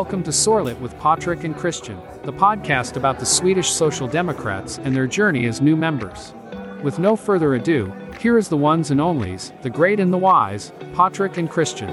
Welcome 0.00 0.24
to 0.24 0.32
Sorlet 0.32 0.80
with 0.80 0.98
Patrick 0.98 1.44
and 1.44 1.56
Christian, 1.56 1.96
the 2.24 2.32
podcast 2.32 2.96
about 2.96 3.20
the 3.20 3.24
Swedish 3.24 3.70
Social 3.70 4.08
Democrats 4.08 4.78
and 4.78 4.96
their 4.96 5.06
journey 5.06 5.46
as 5.46 5.60
new 5.60 5.76
members. 5.76 6.34
With 6.82 6.98
no 6.98 7.14
further 7.14 7.54
ado, 7.54 7.92
here 8.20 8.36
is 8.36 8.48
the 8.48 8.56
ones 8.56 8.90
and 8.90 9.00
onlys, 9.00 9.52
the 9.62 9.70
great 9.70 10.00
and 10.00 10.12
the 10.12 10.18
wise, 10.18 10.72
Patrick 10.96 11.38
and 11.38 11.48
Christian. 11.48 11.90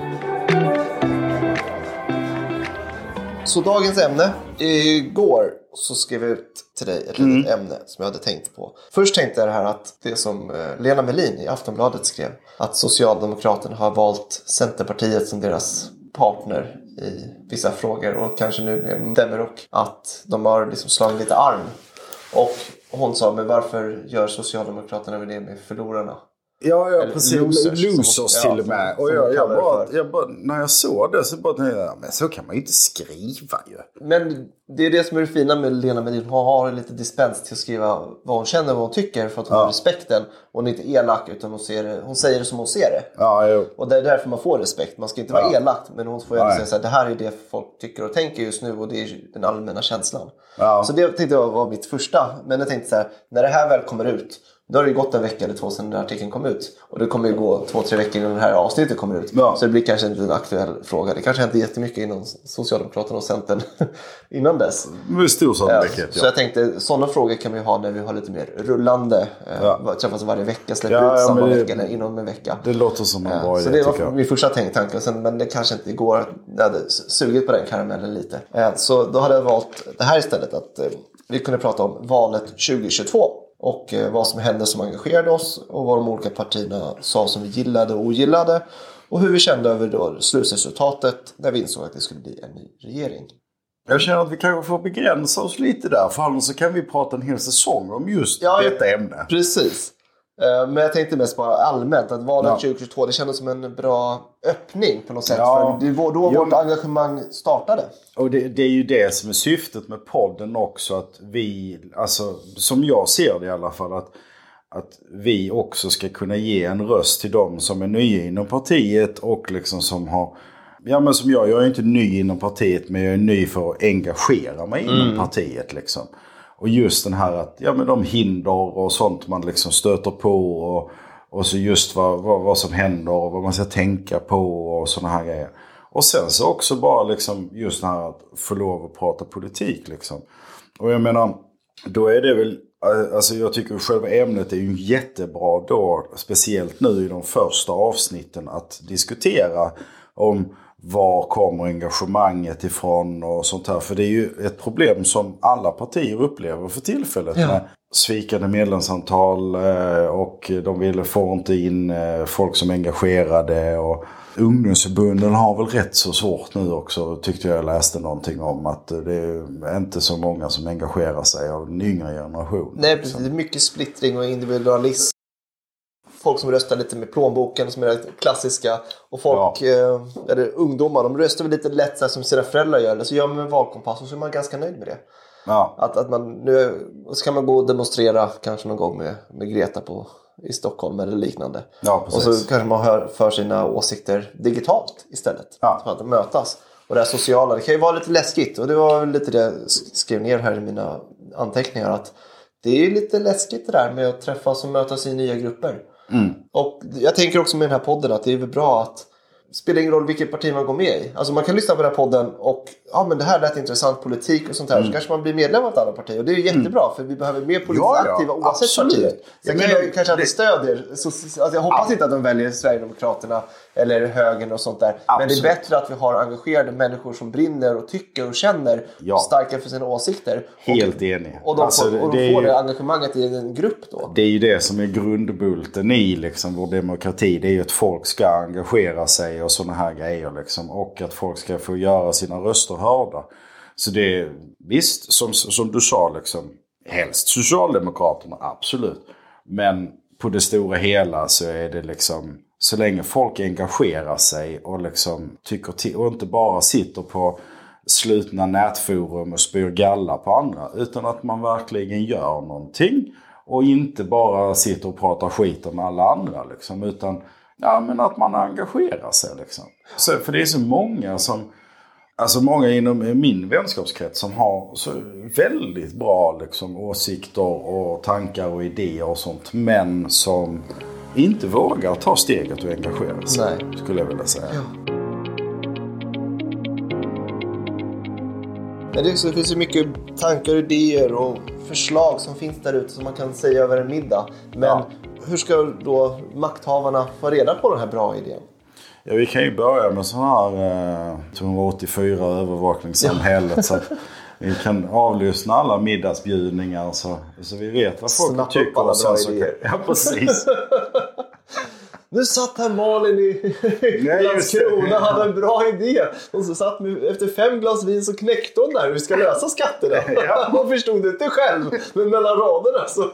Så 3.45 3.61
dagens 3.61 3.97
ämne. 3.97 4.33
Igår 4.57 5.53
så 5.73 5.95
skrev 5.95 6.23
jag 6.23 6.31
ut 6.31 6.53
till 6.77 6.85
dig 6.85 7.07
ett 7.09 7.19
litet 7.19 7.53
ämne 7.53 7.75
som 7.85 8.03
jag 8.03 8.05
hade 8.05 8.23
tänkt 8.23 8.55
på. 8.55 8.75
Först 8.91 9.15
tänkte 9.15 9.41
jag 9.41 9.47
det 9.47 9.53
här 9.53 9.65
att 9.65 9.97
det 10.03 10.15
som 10.15 10.51
eh, 10.51 10.79
Lena 10.79 11.01
Melin 11.01 11.39
i 11.39 11.47
Aftonbladet 11.47 12.05
skrev. 12.05 12.31
Att 12.57 12.75
Socialdemokraterna 12.75 13.75
har 13.75 13.91
valt 13.91 14.43
Centerpartiet 14.45 15.27
som 15.27 15.41
deras 15.41 15.91
partner 16.13 16.77
i 17.01 17.35
vissa 17.49 17.71
frågor 17.71 18.13
och 18.13 18.37
kanske 18.37 18.61
nu 18.61 18.81
med 18.81 19.15
Demirok. 19.15 19.67
Att 19.69 20.23
de 20.25 20.45
har 20.45 20.65
liksom 20.65 20.89
slagit 20.89 21.19
lite 21.19 21.35
arm. 21.35 21.61
Och 22.33 22.57
hon 22.91 23.15
sa, 23.15 23.33
men 23.33 23.47
varför 23.47 24.03
gör 24.07 24.27
Socialdemokraterna 24.27 25.19
med 25.19 25.27
det 25.27 25.39
med 25.39 25.59
förlorarna? 25.59 26.17
Ja, 26.63 26.89
ja 26.89 27.05
precis. 27.13 27.39
losers, 27.39 27.83
Losers, 27.83 28.41
till 28.41 28.49
ja, 28.49 28.61
och 28.61 28.67
med. 28.67 28.95
Och 28.97 29.09
jag, 29.09 29.33
jag, 29.33 29.49
bara, 29.49 29.87
jag 29.91 30.11
bara, 30.11 30.25
när 30.27 30.59
jag 30.59 30.69
såg 30.69 31.11
det 31.11 31.23
så 31.23 31.37
bara 31.37 31.53
tänkte 31.53 31.77
jag, 31.79 31.97
men 32.01 32.11
så 32.11 32.27
kan 32.27 32.45
man 32.45 32.55
ju 32.55 32.61
inte 32.61 32.73
skriva 32.73 33.61
ju. 33.67 34.07
Men 34.07 34.47
det 34.77 34.85
är 34.85 34.91
det 34.91 35.03
som 35.03 35.17
är 35.17 35.21
det 35.21 35.27
fina 35.27 35.55
med 35.55 35.73
Lena 35.73 36.01
Melin. 36.01 36.25
Hon 36.25 36.45
har 36.45 36.71
lite 36.71 36.93
dispens 36.93 37.43
till 37.43 37.53
att 37.53 37.59
skriva 37.59 37.87
vad 38.23 38.37
hon 38.37 38.45
känner 38.45 38.71
och 38.71 38.77
vad 38.77 38.85
hon 38.85 38.93
tycker 38.93 39.29
för 39.29 39.41
att 39.41 39.47
hon 39.47 39.57
har 39.57 39.67
respekten. 39.67 40.23
Hon 40.53 40.67
är 40.67 40.71
inte 40.71 40.89
elak 40.91 41.29
utan 41.29 41.49
hon, 41.51 41.59
ser 41.59 42.01
hon 42.01 42.15
säger 42.15 42.39
det 42.39 42.45
som 42.45 42.57
hon 42.57 42.67
ser 42.67 42.91
det. 42.91 43.03
Ja, 43.17 43.47
jo. 43.47 43.65
Och 43.77 43.89
det 43.89 43.97
är 43.97 44.01
därför 44.01 44.29
man 44.29 44.39
får 44.39 44.59
respekt. 44.59 44.97
Man 44.97 45.09
ska 45.09 45.21
inte 45.21 45.33
vara 45.33 45.43
Ja. 45.51 45.57
elak 45.57 45.87
men 45.95 46.07
hon 46.07 46.21
får 46.21 46.37
ju 46.37 46.41
ändå 46.43 46.55
säga 46.55 46.65
så 46.65 46.75
här, 46.75 46.81
det 46.81 46.87
här 46.87 47.09
är 47.09 47.15
det 47.15 47.31
folk 47.51 47.77
tycker 47.81 48.05
och 48.05 48.13
tänker 48.13 48.43
just 48.43 48.61
nu 48.61 48.77
och 48.77 48.87
det 48.87 49.01
är 49.03 49.17
den 49.33 49.43
allmänna 49.43 49.81
känslan. 49.81 50.29
Ja. 50.57 50.83
Så 50.83 50.93
det 50.93 51.07
tänkte 51.07 51.35
jag 51.35 51.47
var 51.47 51.69
mitt 51.69 51.85
första. 51.85 52.35
Men 52.45 52.59
jag 52.59 52.69
tänkte 52.69 52.89
så 52.89 52.95
här, 52.95 53.07
när 53.31 53.41
det 53.41 53.47
här 53.47 53.69
väl 53.69 53.81
kommer 53.81 54.05
ut 54.05 54.39
då 54.71 54.79
har 54.79 54.83
det 54.83 54.89
ju 54.89 54.95
gått 54.95 55.13
en 55.15 55.21
vecka 55.21 55.45
eller 55.45 55.55
två 55.55 55.69
sedan 55.69 55.85
den 55.89 55.93
här 55.99 56.05
artikeln 56.05 56.31
kom 56.31 56.45
ut. 56.45 56.77
Och 56.89 56.99
det 56.99 57.05
kommer 57.05 57.29
ju 57.29 57.35
gå 57.35 57.65
två, 57.65 57.81
tre 57.81 57.97
veckor 57.97 58.21
innan 58.21 58.33
det 58.35 58.41
här 58.41 58.53
avsnittet 58.53 58.97
kommer 58.97 59.19
ut. 59.19 59.31
Ja. 59.33 59.55
Så 59.57 59.65
det 59.65 59.71
blir 59.71 59.85
kanske 59.85 60.07
inte 60.07 60.21
en 60.21 60.31
aktuell 60.31 60.69
fråga. 60.83 61.13
Det 61.13 61.21
kanske 61.21 61.43
inte 61.43 61.57
jättemycket 61.59 61.97
inom 61.97 62.25
Socialdemokraterna 62.45 63.17
och 63.17 63.23
Centern 63.23 63.61
innan 64.29 64.57
dess. 64.57 64.87
Med 65.09 65.31
stor 65.31 65.47
Ja, 65.59 65.67
sannolikhet, 65.67 66.13
så 66.13 66.19
ja. 66.19 66.25
jag 66.25 66.35
tänkte, 66.35 66.79
sådana 66.79 67.07
frågor 67.07 67.35
kan 67.35 67.53
vi 67.53 67.59
ha 67.59 67.77
när 67.77 67.91
vi 67.91 67.99
har 67.99 68.13
lite 68.13 68.31
mer 68.31 68.49
rullande. 68.57 69.27
Ja. 69.61 69.79
Ja. 69.85 69.93
Träffas 70.01 70.23
varje 70.23 70.43
vecka, 70.43 70.75
släpper 70.75 70.95
Ja, 70.97 71.13
ut 71.21 71.27
samma 71.27 71.41
det- 71.41 71.55
vecka 71.55 71.73
eller 71.73 71.87
inom 71.87 72.17
en 72.17 72.25
vecka. 72.25 72.57
Det 72.63 72.73
låter 72.73 73.03
som 73.03 73.25
en 73.25 73.41
bra 73.41 73.59
så 73.59 73.69
idé 73.69 73.77
det 73.83 74.03
var 74.03 74.11
min 74.11 74.25
första 74.25 74.49
tanke. 74.49 74.99
Sen, 74.99 75.21
men 75.21 75.37
det 75.37 75.45
kanske 75.45 75.75
inte 75.75 75.93
går. 75.93 76.33
Jag 76.57 76.63
hade 76.63 76.89
sugit 76.89 77.45
på 77.47 77.51
den 77.51 77.65
karamellen 77.69 78.13
lite. 78.13 78.39
Eh, 78.53 78.75
Så 78.75 79.03
då 79.03 79.19
hade 79.19 79.35
jag 79.35 79.41
valt 79.41 79.87
det 79.97 80.03
här 80.03 80.19
istället. 80.19 80.53
Att 80.53 80.79
eh, 80.79 80.85
vi 81.29 81.39
kunde 81.39 81.57
prata 81.57 81.83
om 81.83 81.97
valet 82.07 82.43
2022. 82.47 83.31
Och 83.61 83.93
eh, 83.93 84.11
vad 84.11 84.27
som 84.27 84.39
hände 84.39 84.65
som 84.65 84.81
engagerade 84.81 85.31
oss. 85.31 85.65
Och 85.69 85.85
vad 85.85 85.97
de 85.97 86.09
olika 86.09 86.29
partierna 86.29 86.95
sa 87.01 87.27
som 87.27 87.43
vi 87.43 87.49
gillade 87.49 87.93
och 87.93 88.05
ogillade. 88.05 88.63
Och 89.09 89.19
hur 89.19 89.31
vi 89.31 89.39
kände 89.39 89.69
över 89.69 89.87
då 89.87 90.17
slutresultatet 90.19 91.33
när 91.37 91.51
vi 91.51 91.59
insåg 91.59 91.83
att 91.83 91.93
det 91.93 92.01
skulle 92.01 92.19
bli 92.19 92.39
en 92.43 92.51
ny 92.51 92.67
regering. 92.83 93.27
Jag 93.89 94.01
känner 94.01 94.21
att 94.21 94.31
vi 94.31 94.37
kanske 94.37 94.67
får 94.67 94.79
begränsa 94.79 95.41
oss 95.41 95.59
lite 95.59 95.89
där. 95.89 96.09
För 96.11 96.23
annars 96.23 96.43
så 96.43 96.53
kan 96.53 96.73
vi 96.73 96.81
prata 96.81 97.15
en 97.15 97.21
hel 97.21 97.39
säsong 97.39 97.91
om 97.91 98.09
just 98.09 98.41
Ja, 98.41 98.61
detta 98.61 98.85
ämne. 98.85 99.25
Precis. 99.29 99.91
Eh, 100.41 100.67
Men 100.67 100.83
jag 100.83 100.93
tänkte 100.93 101.17
mest 101.17 101.37
bara 101.37 101.55
allmänt 101.55 102.11
att 102.11 102.23
valet 102.23 102.49
Ja. 102.49 102.55
2022 102.55 103.05
det 103.05 103.11
kändes 103.13 103.37
som 103.37 103.47
en 103.47 103.75
bra 103.75 104.29
öppning 104.49 105.01
på 105.07 105.13
något 105.13 105.25
sätt. 105.25 105.37
Ja. 105.37 105.77
För 105.79 105.87
det 105.87 105.93
var 105.93 106.13
då 106.13 106.29
vårt 106.29 106.53
engagemang 106.53 107.21
startade. 107.31 107.83
Och 108.15 108.31
det, 108.31 108.47
det 108.47 108.63
är 108.63 108.69
ju 108.69 108.83
det 108.83 109.13
som 109.13 109.29
är 109.29 109.33
syftet 109.33 109.87
med 109.87 110.05
podden 110.05 110.55
också. 110.55 110.95
Att 110.95 111.19
vi, 111.21 111.79
alltså 111.95 112.33
som 112.57 112.83
jag 112.83 113.09
ser 113.09 113.39
det 113.39 113.45
i 113.45 113.49
alla 113.49 113.71
fall, 113.71 113.93
att, 113.93 114.11
att 114.75 114.89
vi 115.11 115.51
också 115.51 115.89
ska 115.89 116.09
kunna 116.09 116.35
ge 116.35 116.65
en 116.65 116.87
röst 116.87 117.21
till 117.21 117.31
de 117.31 117.59
som 117.59 117.81
är 117.81 117.87
nya 117.87 118.25
inom 118.25 118.45
partiet 118.45 119.19
och 119.19 119.51
liksom 119.51 119.81
som 119.81 120.07
har 120.07 120.37
Ja 120.85 120.99
men 120.99 121.13
som 121.13 121.31
jag, 121.31 121.49
jag 121.49 121.63
är 121.63 121.67
inte 121.67 121.81
ny 121.81 122.19
inom 122.19 122.39
partiet 122.39 122.89
men 122.89 123.01
jag 123.03 123.13
är 123.13 123.17
ny 123.17 123.45
för 123.47 123.69
att 123.69 123.83
engagera 123.83 124.65
mig 124.65 124.83
inom 124.83 125.17
partiet 125.17 125.73
liksom. 125.73 126.07
Och 126.61 126.69
just 126.69 127.03
den 127.03 127.13
här 127.13 127.33
att, 127.33 127.55
ja 127.57 127.73
men 127.73 127.87
de 127.87 128.03
hinder 128.03 128.77
och 128.77 128.91
sånt 128.91 129.27
man 129.27 129.41
liksom 129.41 129.71
stöter 129.71 130.11
på 130.11 130.59
och, 130.59 130.91
och 131.29 131.45
så 131.45 131.57
just 131.57 131.95
vad, 131.95 132.23
vad, 132.23 132.41
vad 132.41 132.57
som 132.57 132.73
händer 132.73 133.11
och 133.11 133.31
vad 133.31 133.43
man 133.43 133.53
ska 133.53 133.65
tänka 133.65 134.19
på 134.19 134.67
och 134.67 134.89
sådana 134.89 135.09
här 135.09 135.25
grejer. 135.25 135.49
Och 135.91 136.03
sen 136.03 136.29
så 136.29 136.47
också 136.47 136.75
bara 136.75 137.03
liksom 137.03 137.49
just 137.51 137.81
det 137.81 137.87
här 137.87 138.09
att 138.09 138.21
få 138.35 138.55
lov 138.55 138.85
att 138.85 138.93
prata 138.93 139.25
politik 139.25 139.87
liksom. 139.87 140.21
Och 140.79 140.91
jag 140.91 141.01
menar, 141.01 141.35
då 141.85 142.07
är 142.07 142.21
det 142.21 142.35
väl, 142.35 142.59
eh, 142.85 143.15
alltså 143.15 143.35
jag 143.35 143.53
tycker 143.53 143.79
själva 143.79 144.09
ämnet 144.09 144.53
är 144.53 144.57
ju 144.57 144.75
jättebra 144.77 145.65
då, 145.67 146.07
speciellt 146.15 146.79
nu 146.79 147.05
i 147.05 147.07
de 147.07 147.23
första 147.23 147.71
avsnitten 147.71 148.49
att 148.49 148.81
diskutera 148.87 149.71
om 150.13 150.55
var 150.81 151.27
kommer 151.27 151.65
engagemanget 151.65 152.63
ifrån 152.63 153.23
och 153.23 153.45
sånt 153.45 153.67
här. 153.67 153.79
För 153.79 153.95
det 153.95 154.03
är 154.03 154.09
ju 154.09 154.29
ett 154.45 154.63
problem 154.63 155.03
som 155.03 155.37
alla 155.39 155.71
partier 155.71 156.21
upplever 156.21 156.67
för 156.67 156.81
tillfället. 156.81 157.37
Ja. 157.37 157.47
Med 157.47 157.61
svikande 157.93 158.47
medlemsantal 158.47 159.55
eh, 159.55 160.05
och 160.05 160.51
de 160.63 160.79
vill, 160.79 161.03
får 161.03 161.33
inte 161.33 161.55
in 161.55 161.89
eh, 161.89 162.25
folk 162.25 162.55
som 162.55 162.69
är 162.69 162.73
engagerade. 162.73 163.77
Och 163.77 164.05
ungdomsförbunden 164.37 165.33
har 165.33 165.57
väl 165.57 165.65
rätt 165.65 165.95
så 165.95 166.13
svårt 166.13 166.55
nu 166.55 166.71
också 166.71 167.15
tyckte 167.15 167.47
jag 167.47 167.65
läste 167.65 167.99
någonting 167.99 168.41
om. 168.41 168.65
Att 168.65 168.87
det 168.87 169.15
är 169.65 169.77
inte 169.77 170.01
så 170.01 170.17
många 170.17 170.49
som 170.49 170.67
engagerar 170.67 171.23
sig 171.23 171.49
av 171.49 171.65
den 171.67 171.81
yngre 171.81 172.13
generationen. 172.13 172.73
Nej, 172.75 172.97
precis. 172.97 173.17
Det 173.17 173.25
är 173.25 173.31
mycket 173.31 173.61
splittring 173.61 174.17
och 174.17 174.25
individualism. 174.25 175.20
Folk 176.23 176.39
som 176.39 176.51
röstar 176.51 176.75
lite 176.75 176.95
med 176.95 177.11
plånboken 177.11 177.71
som 177.71 177.83
är 177.83 177.87
det 177.87 177.99
klassiska. 178.19 178.79
Och 179.09 179.21
folk, 179.21 179.61
eh, 179.61 180.01
eller 180.29 180.51
ungdomar, 180.55 181.03
de 181.03 181.17
röstar 181.17 181.43
väl 181.43 181.51
lite 181.51 181.69
lätt 181.69 181.97
så 181.97 182.05
här, 182.05 182.09
som 182.09 182.23
sina 182.23 182.43
föräldrar 182.43 182.79
gör. 182.79 182.91
Eller 182.91 183.03
så 183.03 183.15
gör 183.15 183.27
man 183.27 183.39
en 183.39 183.49
valkompass 183.49 184.01
och 184.01 184.07
så 184.07 184.15
är 184.15 184.19
man 184.19 184.31
ganska 184.31 184.57
nöjd 184.57 184.79
med 184.79 184.87
det. 184.87 184.97
Ja. 185.45 185.75
Att, 185.77 185.97
att 185.97 186.09
man, 186.09 186.31
nu 186.31 186.87
kan 187.23 187.33
man 187.33 187.45
gå 187.45 187.57
och 187.57 187.67
demonstrera 187.67 188.27
kanske 188.27 188.67
någon 188.67 188.77
gång 188.77 188.97
med, 188.97 189.15
med 189.33 189.53
Greta 189.53 189.81
på, 189.81 190.07
i 190.43 190.53
Stockholm 190.53 190.99
eller 190.99 191.17
liknande. 191.17 191.63
Ja, 191.81 192.07
och 192.11 192.21
så 192.21 192.47
kanske 192.47 192.67
man 192.67 192.81
hör 192.81 193.07
för 193.07 193.29
sina 193.29 193.65
åsikter 193.67 194.33
digitalt 194.33 195.05
istället. 195.11 195.47
Ja. 195.61 195.81
För 195.83 195.91
att 195.91 196.05
mötas. 196.05 196.57
Och 196.87 196.95
det 196.95 197.01
här 197.01 197.07
sociala, 197.07 197.55
det 197.55 197.61
kan 197.61 197.73
ju 197.73 197.81
vara 197.81 197.91
lite 197.91 198.11
läskigt. 198.11 198.59
Och 198.59 198.67
det 198.67 198.75
var 198.75 199.05
lite 199.05 199.31
det 199.31 199.37
jag 199.37 199.53
skrev 199.93 200.21
ner 200.21 200.37
här 200.37 200.57
i 200.57 200.59
mina 200.59 200.99
anteckningar. 201.35 201.89
Att 201.89 202.13
det 202.63 202.69
är 202.69 202.79
ju 202.79 202.93
lite 202.93 203.19
läskigt 203.19 203.65
det 203.65 203.71
där 203.71 203.93
med 203.93 204.09
att 204.09 204.21
träffas 204.21 204.63
och 204.63 204.69
mötas 204.69 205.07
i 205.07 205.13
nya 205.13 205.35
grupper. 205.35 205.81
Mm. 206.11 206.33
Och 206.51 206.81
jag 206.93 207.15
tänker 207.15 207.39
också 207.39 207.57
med 207.57 207.69
den 207.69 207.79
här 207.79 207.85
podden 207.85 208.11
att 208.11 208.23
det 208.23 208.33
är 208.33 208.37
väl 208.37 208.49
bra 208.49 208.81
att 208.81 209.05
spelar 209.51 209.81
ingen 209.81 209.93
roll 209.93 210.07
vilket 210.07 210.31
parti 210.31 210.53
man 210.53 210.65
går 210.65 210.73
med 210.73 210.85
i. 211.01 211.11
Alltså 211.15 211.33
man 211.33 211.43
kan 211.43 211.55
lyssna 211.55 211.75
på 211.75 211.81
den 211.81 211.91
här 211.91 211.95
podden 211.95 212.31
och 212.39 212.65
ja 212.91 213.05
men 213.09 213.17
det 213.17 213.23
här 213.23 213.39
lät 213.39 213.57
intressant 213.57 214.01
politik 214.01 214.49
och 214.49 214.55
sånt 214.55 214.69
här. 214.69 214.83
Så 214.83 214.91
kanske 214.91 215.09
man 215.11 215.23
blir 215.23 215.33
medlem 215.33 215.63
av 215.63 215.71
ett 215.71 215.77
annat 215.77 215.95
parti. 215.95 216.19
Och 216.19 216.25
det 216.25 216.31
är 216.31 216.35
ju 216.35 216.45
jättebra 216.45 216.81
för 216.95 217.03
vi 217.03 217.15
behöver 217.15 217.41
mer 217.41 217.59
politiskt 217.59 217.69
Mm. 217.69 217.81
Ja, 217.81 218.03
ja, 218.05 218.13
aktiva 218.13 218.33
oavsett 218.33 218.63
absolut. 218.63 218.95
parti. 218.95 219.15
Sen 219.45 219.57
Jag 219.59 219.69
kan 219.69 219.69
jag 219.83 219.93
kanske 219.93 220.13
inte 220.13 220.23
det- 220.23 220.27
stödjer. 220.27 220.85
Så, 220.95 221.07
alltså 221.43 221.53
jag 221.57 221.61
hoppas 221.61 221.91
inte 221.91 222.05
att 222.05 222.11
de 222.11 222.21
väljer 222.23 222.51
Sverigedemokraterna 222.51 223.41
eller 223.73 224.05
högern 224.07 224.51
och 224.51 224.59
sånt 224.61 224.79
där. 224.79 224.87
Men 225.07 225.17
det 225.17 225.21
är 225.23 225.25
Absolut. 225.25 225.43
bättre 225.43 225.77
att 225.77 225.89
vi 225.91 225.93
har 225.93 226.13
engagerade 226.13 226.71
människor 226.71 227.13
som 227.13 227.31
brinner 227.31 227.75
och 227.77 227.87
tycker 227.87 228.27
och 228.27 228.35
känner 228.35 228.85
Ja. 228.99 229.15
och 229.15 229.21
starka 229.21 229.59
för 229.59 229.69
sina 229.69 229.85
åsikter. 229.85 230.45
Helt 230.59 231.01
enig. 231.01 231.39
Och, 231.43 231.55
de 231.55 231.61
Alltså, 231.61 231.83
får, 231.83 231.91
det- 231.91 232.01
och 232.01 232.11
det 232.11 232.17
de 232.17 232.27
är 232.29 232.33
får 232.33 232.41
ju- 232.41 232.47
det 232.47 232.59
engagemanget 232.59 233.15
i 233.15 233.35
en 233.35 233.53
grupp 233.53 233.91
då. 233.91 234.11
Det 234.15 234.21
är 234.21 234.27
ju 234.27 234.39
det 234.39 234.63
som 234.63 234.79
är 234.79 234.85
grundbulten 234.85 235.91
i 235.91 236.15
liksom, 236.15 236.55
vår 236.55 236.67
demokrati. 236.67 237.39
Det 237.39 237.47
är 237.47 237.51
ju 237.51 237.61
att 237.61 237.71
folk 237.71 238.05
ska 238.05 238.27
engagera 238.27 239.07
sig 239.07 239.40
och 239.43 239.51
sådana 239.51 239.73
här 239.73 239.93
grejer. 239.93 240.31
Liksom. 240.31 240.71
Och 240.71 241.01
att 241.01 241.13
folk 241.13 241.37
ska 241.37 241.59
få 241.59 241.77
göra 241.77 242.13
sina 242.13 242.35
röster 242.35 242.75
hörda. 242.75 243.23
Så 243.75 243.91
det 243.91 244.19
är 244.19 244.31
visst, 244.57 245.13
som, 245.13 245.33
som 245.33 245.71
du 245.71 245.81
sa, 245.81 246.09
liksom, 246.09 246.49
helst 246.85 247.27
Socialdemokraterna, 247.27 248.37
absolut. 248.39 249.01
Men 249.43 249.91
på 250.17 250.29
det 250.29 250.41
stora 250.41 250.77
hela 250.77 251.27
så 251.27 251.45
är 251.45 251.69
det 251.69 251.81
liksom, 251.81 252.37
så 252.57 252.77
länge 252.77 253.03
folk 253.03 253.39
engagerar 253.39 254.17
sig 254.17 254.59
och 254.59 254.81
liksom 254.81 255.37
tycker 255.43 255.71
till 255.71 255.95
och 255.95 256.07
inte 256.07 256.25
bara 256.25 256.61
sitter 256.61 257.01
på 257.01 257.39
slutna 257.85 258.45
nätforum 258.45 259.33
och 259.33 259.39
spyr 259.39 259.69
galla 259.69 260.17
på 260.17 260.35
andra. 260.35 260.69
Utan 260.75 261.05
att 261.05 261.23
man 261.23 261.41
verkligen 261.41 262.03
gör 262.03 262.41
någonting. 262.41 263.13
Och 263.45 263.63
inte 263.63 264.03
bara 264.03 264.55
sitter 264.55 264.89
och 264.89 264.99
pratar 264.99 265.29
skit 265.29 265.65
om 265.65 265.79
alla 265.79 266.03
andra. 266.03 266.43
Liksom, 266.43 266.83
utan 266.83 267.21
ja, 267.61 267.79
men 267.87 267.99
att 267.99 268.17
man 268.17 268.35
engagerar 268.35 269.11
sig. 269.11 269.29
Liksom. 269.39 269.65
Så, 269.97 270.11
för 270.17 270.31
det 270.31 270.41
är 270.41 270.45
så 270.45 270.59
många 270.59 271.17
som... 271.17 271.51
Alltså 272.15 272.41
många 272.41 272.69
inom 272.69 273.19
min 273.19 273.49
vänskapskrets 273.49 274.19
som 274.19 274.33
har 274.33 274.71
så 274.75 274.91
väldigt 275.37 275.93
bra 275.93 276.39
liksom, 276.41 276.77
åsikter 276.77 277.41
och 277.41 278.03
tankar 278.03 278.47
och 278.47 278.63
idéer 278.63 279.09
och 279.09 279.17
sånt. 279.17 279.53
Men 279.53 280.09
som 280.09 280.63
inte 281.15 281.47
vågar 281.47 281.95
ta 281.95 282.15
steget 282.15 282.63
och 282.63 282.69
engagera 282.71 283.27
sig. 283.27 283.55
Nej. 283.59 283.77
Skulle 283.77 283.99
jag 283.99 284.07
vilja 284.07 284.25
säga. 284.25 284.47
Men 288.93 289.17
så 289.17 289.27
det 289.27 289.33
finns 289.33 289.51
ju 289.51 289.55
mycket 289.55 289.87
tankar, 290.17 290.55
idéer 290.55 291.13
och 291.13 291.37
förslag 291.67 292.21
som 292.21 292.35
finns 292.35 292.57
där 292.63 292.73
ute 292.73 292.89
som 292.89 293.03
man 293.03 293.13
kan 293.13 293.33
säga 293.33 293.63
över 293.63 293.77
en 293.77 293.87
middag. 293.87 294.25
Men 294.51 294.61
Ja. 294.61 294.87
Hur 295.27 295.37
ska 295.37 295.73
då 295.83 296.19
makthavarna 296.33 297.07
få 297.19 297.29
reda 297.29 297.55
på 297.55 297.69
den 297.69 297.79
här 297.79 297.87
bra 297.87 298.15
idén? 298.15 298.41
Ja, 299.03 299.15
vi 299.15 299.25
kan 299.25 299.43
ju 299.43 299.55
börja 299.55 299.91
med 299.91 300.05
sån 300.05 300.23
här 300.23 301.11
eh, 301.11 301.17
284 301.35 302.25
övervakningssamhället. 302.25 303.65
Så 303.65 303.75
att 303.75 303.83
vi 304.37 304.55
kan 304.63 304.89
avlyssna 304.91 305.53
alla 305.53 305.77
middagsbjudningar 305.77 306.91
så, 306.91 307.17
så 307.41 307.55
vi 307.55 307.69
vet 307.69 308.01
vad 308.01 308.11
folk 308.11 308.39
upp 308.39 308.49
tycker. 308.49 308.79
alla 308.79 308.89
och 308.89 308.97
sen 308.97 309.11
bra 309.11 309.17
så, 309.17 309.31
idéer. 309.31 309.57
Ja, 309.61 309.79
precis. 309.85 310.45
Nu 312.13 312.25
satt 312.25 312.57
här 312.57 312.69
Malin 312.69 313.19
i 313.19 313.55
det. 313.81 314.21
Landskrona 314.21 314.95
och 314.95 315.01
hade 315.01 315.23
en 315.23 315.35
bra 315.35 315.67
idé. 315.67 316.01
Och 316.31 316.45
så 316.45 316.55
satt 316.55 316.79
med, 316.79 317.03
efter 317.03 317.27
fem 317.27 317.59
glas 317.59 317.83
vin 317.83 318.03
så 318.03 318.13
knäckte 318.13 318.61
hon 318.61 318.73
där 318.73 318.85
hur 318.85 318.93
vi 318.93 318.99
ska 318.99 319.15
lösa 319.15 319.49
skatterna. 319.49 319.95
Ja. 320.27 320.47
Hon 320.51 320.69
förstod 320.69 321.03
det 321.03 321.09
inte 321.09 321.29
själv, 321.29 321.65
men 321.93 322.09
mellan 322.09 322.37
raderna 322.37 322.87
så... 322.87 323.01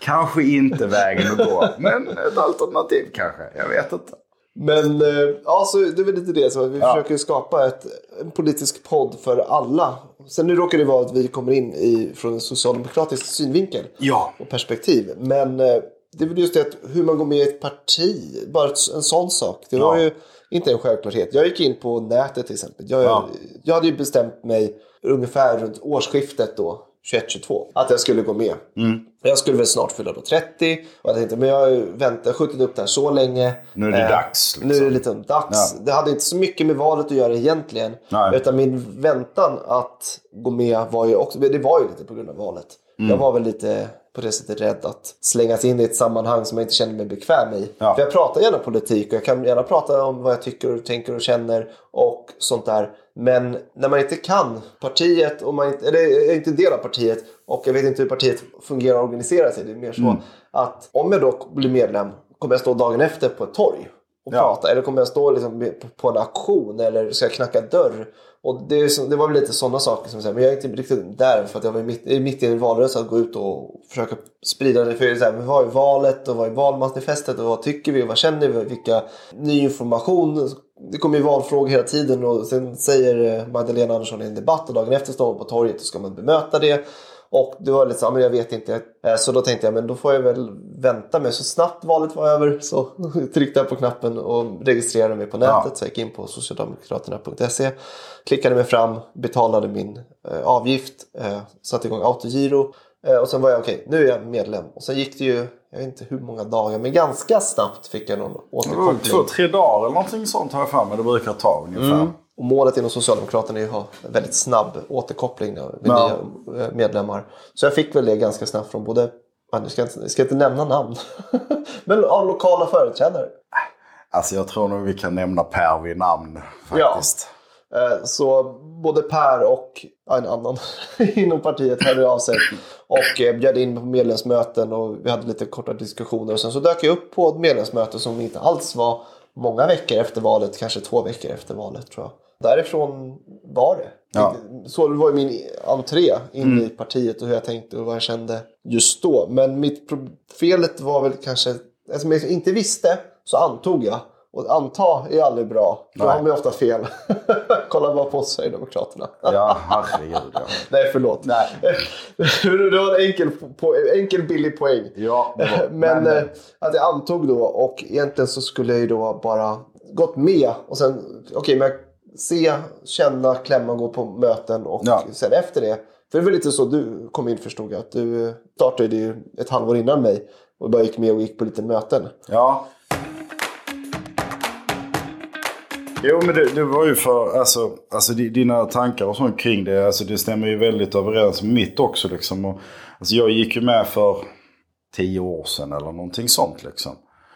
Kanske 0.00 0.42
inte 0.42 0.86
vägen 0.86 1.32
att 1.32 1.46
gå, 1.48 1.68
men 1.78 2.08
ett 2.08 2.38
alternativ 2.38 3.04
kanske. 3.14 3.42
Jag 3.56 3.68
vet 3.68 3.92
inte. 3.92 4.12
Men 4.56 5.02
eh, 5.02 5.08
ja, 5.44 5.64
så 5.66 5.78
det 5.78 6.02
är 6.02 6.04
väl 6.04 6.14
lite 6.14 6.32
det. 6.32 6.52
Så 6.52 6.66
vi 6.66 6.78
Ja. 6.78 6.94
försöker 6.94 7.16
skapa 7.16 7.66
ett, 7.66 7.86
en 8.20 8.30
politisk 8.30 8.82
podd 8.88 9.16
för 9.24 9.38
alla. 9.38 9.98
Sen 10.28 10.46
nu 10.46 10.54
råkar 10.56 10.78
det 10.78 10.84
vara 10.84 11.06
att 11.06 11.16
vi 11.16 11.28
kommer 11.28 11.52
in 11.52 11.72
i, 11.72 12.12
från 12.14 12.32
en 12.32 12.40
socialdemokratisk 12.40 13.26
synvinkel 13.26 13.84
Ja. 13.98 14.34
och 14.38 14.48
perspektiv. 14.48 15.10
Men 15.18 15.60
eh, 15.60 15.76
det 16.18 16.24
är 16.24 16.28
väl 16.28 16.38
just 16.38 16.54
det 16.54 16.60
att 16.60 16.76
hur 16.92 17.02
man 17.04 17.18
går 17.18 17.24
med 17.26 17.38
i 17.38 17.42
ett 17.42 17.60
parti. 17.60 18.22
Bara 18.48 18.68
en 18.94 19.02
sån 19.02 19.30
sak. 19.30 19.64
Det 19.70 19.76
var 19.78 19.96
Ja. 19.96 20.02
ju 20.02 20.10
inte 20.50 20.72
en 20.72 20.78
självklarhet. 20.78 21.28
Jag 21.32 21.46
gick 21.46 21.60
in 21.60 21.76
på 21.82 22.00
nätet 22.00 22.46
till 22.46 22.54
exempel. 22.54 22.86
Jag, 22.88 23.02
Ja. 23.04 23.28
jag 23.62 23.74
hade 23.74 23.86
ju 23.86 23.96
bestämt 23.96 24.44
mig 24.44 24.76
ungefär 25.02 25.58
runt 25.58 25.78
årsskiftet 25.82 26.56
då. 26.56 26.86
21-22. 27.12 27.66
Att 27.74 27.90
jag 27.90 28.00
skulle 28.00 28.22
gå 28.22 28.32
med. 28.32 28.54
Mm. 28.76 29.00
Jag 29.28 29.38
skulle 29.38 29.56
väl 29.56 29.66
snart 29.66 29.92
fylla 29.92 30.12
då 30.12 30.20
30. 30.20 30.78
Och 31.02 31.10
jag 31.10 31.16
tänkte, 31.16 31.36
men 31.36 31.48
jag 31.48 31.70
väntat, 31.94 32.36
skjutit 32.36 32.60
upp 32.60 32.76
det 32.76 32.82
här 32.82 32.86
så 32.86 33.10
länge. 33.10 33.54
Nu 33.72 33.86
är 33.86 33.90
det 33.90 34.02
Eh, 34.02 34.08
dags, 34.08 34.56
liksom. 34.56 34.68
Nu 34.68 34.76
är 34.76 34.80
det 34.80 34.90
lite 34.90 35.14
dags. 35.14 35.74
Ja. 35.74 35.80
Det 35.84 35.92
hade 35.92 36.10
inte 36.10 36.24
så 36.24 36.36
mycket 36.36 36.66
med 36.66 36.76
valet 36.76 37.06
att 37.06 37.12
göra 37.12 37.34
egentligen. 37.34 37.92
Nej. 38.08 38.36
Utan 38.36 38.56
min 38.56 39.00
väntan 39.00 39.58
att 39.66 40.20
gå 40.32 40.50
med 40.50 40.86
var 40.90 41.06
ju 41.06 41.16
också, 41.16 41.38
det 41.38 41.58
var 41.58 41.80
ju 41.80 41.88
lite 41.88 42.04
på 42.04 42.14
grund 42.14 42.30
av 42.30 42.36
valet. 42.36 42.66
Mm. 42.98 43.10
Jag 43.10 43.16
var 43.16 43.32
väl 43.32 43.42
lite 43.42 43.88
på 44.14 44.20
det 44.20 44.32
sättet 44.32 44.60
rädd 44.60 44.78
att 44.82 45.14
slängas 45.20 45.64
in 45.64 45.80
i 45.80 45.84
ett 45.84 45.96
sammanhang 45.96 46.44
som 46.44 46.58
jag 46.58 46.64
inte 46.64 46.74
känner 46.74 46.92
mig 46.94 47.06
bekväm 47.06 47.54
i. 47.54 47.68
Ja. 47.78 47.94
För 47.94 48.02
jag 48.02 48.12
pratar 48.12 48.40
gärna 48.40 48.58
politik 48.58 49.06
och 49.06 49.14
jag 49.14 49.24
kan 49.24 49.44
gärna 49.44 49.62
prata 49.62 50.04
om 50.04 50.22
vad 50.22 50.32
jag 50.32 50.42
tycker 50.42 50.74
och 50.74 50.84
tänker 50.84 51.14
och 51.14 51.20
känner 51.20 51.70
och 51.90 52.26
sånt 52.38 52.66
där. 52.66 52.90
Men 53.16 53.58
när 53.76 53.88
man 53.88 54.00
inte 54.00 54.16
kan 54.16 54.60
partiet, 54.80 55.42
och 55.42 55.54
man 55.54 55.66
inte, 55.68 55.88
eller 55.88 56.30
är 56.30 56.34
inte 56.34 56.50
del 56.50 56.72
av 56.72 56.78
partiet 56.78 57.24
och 57.46 57.62
jag 57.66 57.72
vet 57.72 57.84
inte 57.84 58.02
hur 58.02 58.08
partiet 58.08 58.42
fungerar 58.62 58.98
och 58.98 59.04
organiserar 59.04 59.50
sig. 59.50 59.64
Det 59.64 59.72
är 59.72 59.76
mer 59.76 59.92
så 59.92 60.02
Mm. 60.02 60.16
att 60.50 60.88
om 60.92 61.12
jag 61.12 61.20
då 61.20 61.38
blir 61.54 61.70
medlem 61.70 62.08
kommer 62.38 62.54
jag 62.54 62.60
stå 62.60 62.74
dagen 62.74 63.00
efter 63.00 63.28
på 63.28 63.44
ett 63.44 63.54
torg 63.54 63.88
och 64.26 64.34
Ja. 64.34 64.38
prata. 64.38 64.70
Eller 64.70 64.82
kommer 64.82 65.00
jag 65.00 65.08
stå 65.08 65.30
liksom 65.30 65.70
på- 66.00 66.08
en 66.10 66.16
auktion 66.16 66.80
eller 66.80 67.10
ska 67.10 67.24
jag 67.24 67.32
knacka 67.32 67.60
dörr? 67.60 68.06
Och 68.42 68.62
det, 68.68 68.88
så, 68.88 69.06
det 69.06 69.16
var 69.16 69.28
väl 69.28 69.40
lite 69.40 69.52
sådana 69.52 69.78
saker 69.78 70.10
som. 70.10 70.34
Men 70.34 70.42
jag 70.42 70.52
är 70.52 70.56
inte 70.56 70.68
riktigt 70.82 71.18
där 71.18 71.44
för 71.44 71.58
att 71.58 71.64
jag 71.64 71.72
var 71.72 71.82
mitt, 71.82 72.04
mitt 72.22 72.42
i 72.42 72.46
en 72.46 72.58
valrörelse 72.58 72.98
att 72.98 73.08
gå 73.08 73.18
ut 73.18 73.36
och 73.36 73.70
försöka 73.88 74.16
sprida 74.46 74.84
det. 74.84 74.94
För 74.94 75.04
det 75.04 75.16
så 75.16 75.24
här, 75.24 75.32
vad 75.32 75.64
är 75.66 75.68
valet 75.70 76.28
och 76.28 76.36
vad 76.36 76.46
är 76.48 76.52
valmanifestet 76.52 77.38
och 77.38 77.44
vad 77.44 77.62
tycker 77.62 77.92
vi 77.92 78.02
och 78.02 78.08
vad 78.08 78.16
känner 78.16 78.48
vi? 78.48 78.64
Vilka 78.64 79.02
ny 79.34 79.60
information? 79.60 80.50
Det 80.92 80.98
kommer 80.98 81.16
ju 81.18 81.22
valfrågor 81.24 81.68
hela 81.68 81.82
tiden 81.82 82.24
och 82.24 82.46
sen 82.46 82.76
säger 82.76 83.38
eh, 83.40 83.46
Magdalena 83.48 83.94
Andersson 83.94 84.22
i 84.22 84.26
en 84.26 84.34
debatt 84.34 84.68
och 84.68 84.74
dagen 84.74 84.92
efter 84.92 85.12
står 85.12 85.26
hon 85.26 85.38
på 85.38 85.44
torget 85.44 85.74
och 85.74 85.80
ska 85.80 85.98
man 85.98 86.14
bemöta 86.14 86.58
det. 86.58 86.84
Och 87.36 87.54
det 87.58 87.70
var 87.70 87.86
lite 87.86 88.00
så, 88.00 88.06
ja, 88.06 88.10
men 88.10 88.22
jag 88.22 88.30
vet 88.30 88.52
inte. 88.52 88.74
Eh, 88.74 89.16
Så 89.16 89.32
då 89.32 89.40
tänkte 89.40 89.66
jag, 89.66 89.74
men 89.74 89.86
då 89.86 89.94
får 89.94 90.14
jag 90.14 90.20
väl 90.20 90.50
vänta 90.78 91.20
med. 91.20 91.34
Så 91.34 91.44
snabbt 91.44 91.84
valet 91.84 92.16
var 92.16 92.28
över 92.28 92.58
så 92.60 92.84
tryckte 93.34 93.60
jag 93.60 93.68
på 93.68 93.76
knappen 93.76 94.18
och 94.18 94.66
registrerade 94.66 95.14
mig 95.14 95.26
på 95.26 95.38
nätet. 95.38 95.54
Ja. 95.64 95.70
Så 95.74 95.84
jag 95.84 95.88
gick 95.88 95.98
in 95.98 96.10
på 96.10 96.26
socialdemokraterna.se. 96.26 97.70
Klickade 98.26 98.54
mig 98.54 98.64
fram, 98.64 98.96
betalade 99.14 99.68
min 99.68 100.00
eh, 100.28 100.46
avgift, 100.46 100.94
eh, 101.18 101.38
satte 101.62 101.86
igång 101.86 102.02
autogiro. 102.02 102.72
Eh, 103.06 103.16
och 103.16 103.28
sen 103.28 103.40
var 103.42 103.50
jag 103.50 103.60
okej, 103.60 103.84
nu 103.88 104.04
är 104.04 104.08
jag 104.08 104.26
medlem. 104.26 104.64
Och 104.74 104.82
sen 104.82 104.96
gick 104.96 105.18
det 105.18 105.24
ju, 105.24 105.46
jag 105.70 105.78
vet 105.78 105.86
inte 105.86 106.04
hur 106.08 106.20
många 106.20 106.44
dagar, 106.44 106.78
men 106.78 106.92
ganska 106.92 107.40
snabbt 107.40 107.86
fick 107.86 108.10
jag 108.10 108.18
någon 108.18 108.40
återkoppling. 108.50 108.98
två, 109.10 109.22
tre 109.22 109.46
dagar 109.46 109.78
eller 109.86 109.94
någonting 109.94 110.26
sånt 110.26 110.52
har 110.52 110.60
jag 110.60 110.70
för 110.70 110.84
mig 110.84 110.96
det 110.96 111.02
brukar 111.02 111.32
ta 111.32 111.66
ungefär. 111.66 112.08
Och 112.36 112.44
målet 112.44 112.76
inom 112.76 112.90
Socialdemokraterna 112.90 113.60
är 113.60 113.64
att 113.64 113.70
ha 113.70 113.86
väldigt 114.02 114.34
snabb 114.34 114.78
återkoppling 114.88 115.54
med 115.54 115.74
Ja. 115.84 116.10
nya 116.46 116.64
eh, 116.64 116.72
medlemmar. 116.72 117.26
Så 117.54 117.66
jag 117.66 117.74
fick 117.74 117.94
väl 117.96 118.04
det 118.04 118.16
ganska 118.16 118.46
snabbt 118.46 118.70
från 118.70 118.84
både, 118.84 119.10
ja, 119.52 119.58
nu 119.58 119.68
ska 119.68 119.82
jag 119.82 119.88
inte, 119.88 120.00
jag 120.00 120.10
ska 120.10 120.22
inte 120.22 120.34
nämna 120.34 120.64
namn, 120.64 120.94
men 121.84 122.04
av 122.04 122.26
lokala 122.26 122.66
företrädare. 122.66 123.28
Alltså 124.10 124.34
jag 124.34 124.48
tror 124.48 124.68
nog 124.68 124.82
vi 124.82 124.94
kan 124.94 125.14
nämna 125.14 125.44
Per 125.44 125.80
vid 125.82 125.96
namn 125.96 126.40
faktiskt. 126.66 127.28
Eh, 127.74 128.04
Så 128.04 128.42
både 128.82 129.02
Per 129.02 129.52
och 129.52 129.86
ja, 130.06 130.16
en 130.18 130.26
annan 130.26 130.56
inom 130.98 131.40
partiet 131.40 131.82
hörde 131.84 132.08
av 132.08 132.18
sig 132.18 132.36
och 132.86 133.20
eh, 133.20 133.36
bjöd 133.36 133.58
in 133.58 133.76
på 133.76 133.82
medlemsmöten 133.86 134.72
och 134.72 134.96
vi 135.06 135.10
hade 135.10 135.26
lite 135.26 135.46
korta 135.46 135.72
diskussioner. 135.72 136.32
Och 136.32 136.40
sen 136.40 136.52
så 136.52 136.60
dök 136.60 136.84
jag 136.84 136.92
upp 136.92 137.14
på 137.14 137.28
ett 137.28 137.36
medlemsmöte 137.36 137.98
som 137.98 138.20
inte 138.20 138.40
alls 138.40 138.74
var 138.76 139.02
många 139.36 139.66
veckor 139.66 139.98
efter 139.98 140.20
valet, 140.20 140.58
kanske 140.58 140.80
två 140.80 141.02
veckor 141.02 141.30
efter 141.30 141.54
valet 141.54 141.90
tror 141.90 142.04
jag. 142.06 142.12
Därifrån 142.48 143.18
var 143.44 143.76
det. 143.76 143.88
Ja. 144.12 144.34
Så 144.66 144.88
det 144.88 144.96
var 144.96 145.08
ju 145.10 145.14
min 145.14 145.40
entré 145.66 146.10
in 146.32 146.62
i 146.62 146.68
partiet 146.68 147.22
och 147.22 147.28
hur 147.28 147.34
jag 147.34 147.44
tänkte 147.44 147.76
och 147.78 147.84
vad 147.84 147.94
jag 147.94 148.02
kände 148.02 148.40
just 148.64 149.02
då. 149.02 149.26
Men 149.30 149.60
mitt 149.60 149.88
felet 150.40 150.80
var 150.80 151.00
väl 151.02 151.12
kanske, 151.12 151.50
eftersom 151.88 152.12
jag 152.12 152.24
inte 152.24 152.52
visste 152.52 152.98
så 153.24 153.36
antog 153.36 153.84
jag. 153.84 153.98
Och 154.32 154.54
anta 154.54 155.06
är 155.10 155.22
aldrig 155.22 155.48
bra. 155.48 155.90
Då 155.94 156.04
har 156.04 156.22
man 156.22 156.32
ofta 156.32 156.50
fel. 156.50 156.86
Kolla 157.68 157.94
bara 157.94 158.04
på 158.04 158.22
Sverigedemokraterna. 158.22 159.08
Ja, 159.22 159.56
herregud 159.68 160.16
ja. 160.34 160.40
Nej, 160.70 160.90
förlåt. 160.92 161.24
Nej. 161.24 161.46
det 162.42 162.78
var 162.78 162.94
en 163.00 163.06
enkel, 163.06 163.30
po- 163.60 163.98
enkel 164.00 164.22
billig 164.22 164.58
poäng. 164.58 164.82
Ja, 164.96 165.34
var- 165.38 165.68
Men, 165.70 166.02
men, 166.04 166.06
eh, 166.16 166.22
att 166.58 166.74
jag 166.74 166.94
antog 166.94 167.28
då 167.28 167.44
och 167.44 167.84
egentligen 167.88 168.28
så 168.28 168.40
skulle 168.40 168.72
jag 168.72 168.80
ju 168.80 168.86
då 168.86 169.20
bara 169.22 169.56
gått 169.92 170.16
med 170.16 170.50
och 170.68 170.78
sen, 170.78 171.22
okej, 171.34 171.56
men 171.58 171.70
se, 172.16 172.52
känna, 172.84 173.34
klämma, 173.34 173.74
gå 173.74 173.88
på 173.88 174.04
möten 174.04 174.66
och 174.66 174.82
Ja. 174.84 175.04
sen 175.12 175.32
efter 175.32 175.60
det. 175.60 175.78
För 176.12 176.18
det 176.18 176.24
var 176.24 176.32
lite 176.32 176.52
så 176.52 176.64
du 176.64 177.08
kom 177.12 177.28
in 177.28 177.38
förstod 177.38 177.72
jag. 177.72 177.78
Att 177.80 177.92
du 177.92 178.34
startade 178.56 178.96
ju 178.96 179.14
ett 179.38 179.50
halvår 179.50 179.76
innan 179.76 180.02
mig 180.02 180.28
och 180.60 180.70
bara 180.70 180.82
gick 180.82 180.98
med 180.98 181.12
och 181.12 181.20
gick 181.20 181.38
på 181.38 181.44
lite 181.44 181.62
möten. 181.62 182.08
Ja. 182.28 182.66
Jo 186.02 186.20
men 186.26 186.34
det, 186.34 186.54
det 186.54 186.64
var 186.64 186.86
ju 186.86 186.94
för, 186.94 187.38
alltså, 187.38 187.70
alltså 187.90 188.12
di- 188.12 188.28
dina 188.28 188.64
tankar 188.64 189.06
och 189.06 189.16
sånt 189.16 189.38
kring 189.38 189.64
det, 189.64 189.86
alltså 189.86 190.04
det 190.04 190.18
stämmer 190.18 190.46
ju 190.46 190.58
väldigt 190.58 190.94
överens 190.94 191.42
med 191.42 191.52
mitt 191.54 191.80
också 191.80 192.08
liksom. 192.08 192.44
Och, 192.44 192.58
alltså 192.98 193.14
jag 193.14 193.30
gick 193.30 193.56
ju 193.56 193.62
med 193.62 193.86
för 193.86 194.16
tio 194.96 195.20
år 195.20 195.44
sedan 195.44 195.72
eller 195.72 195.92
någonting 195.92 196.28
sånt 196.28 196.64
liksom. 196.64 196.92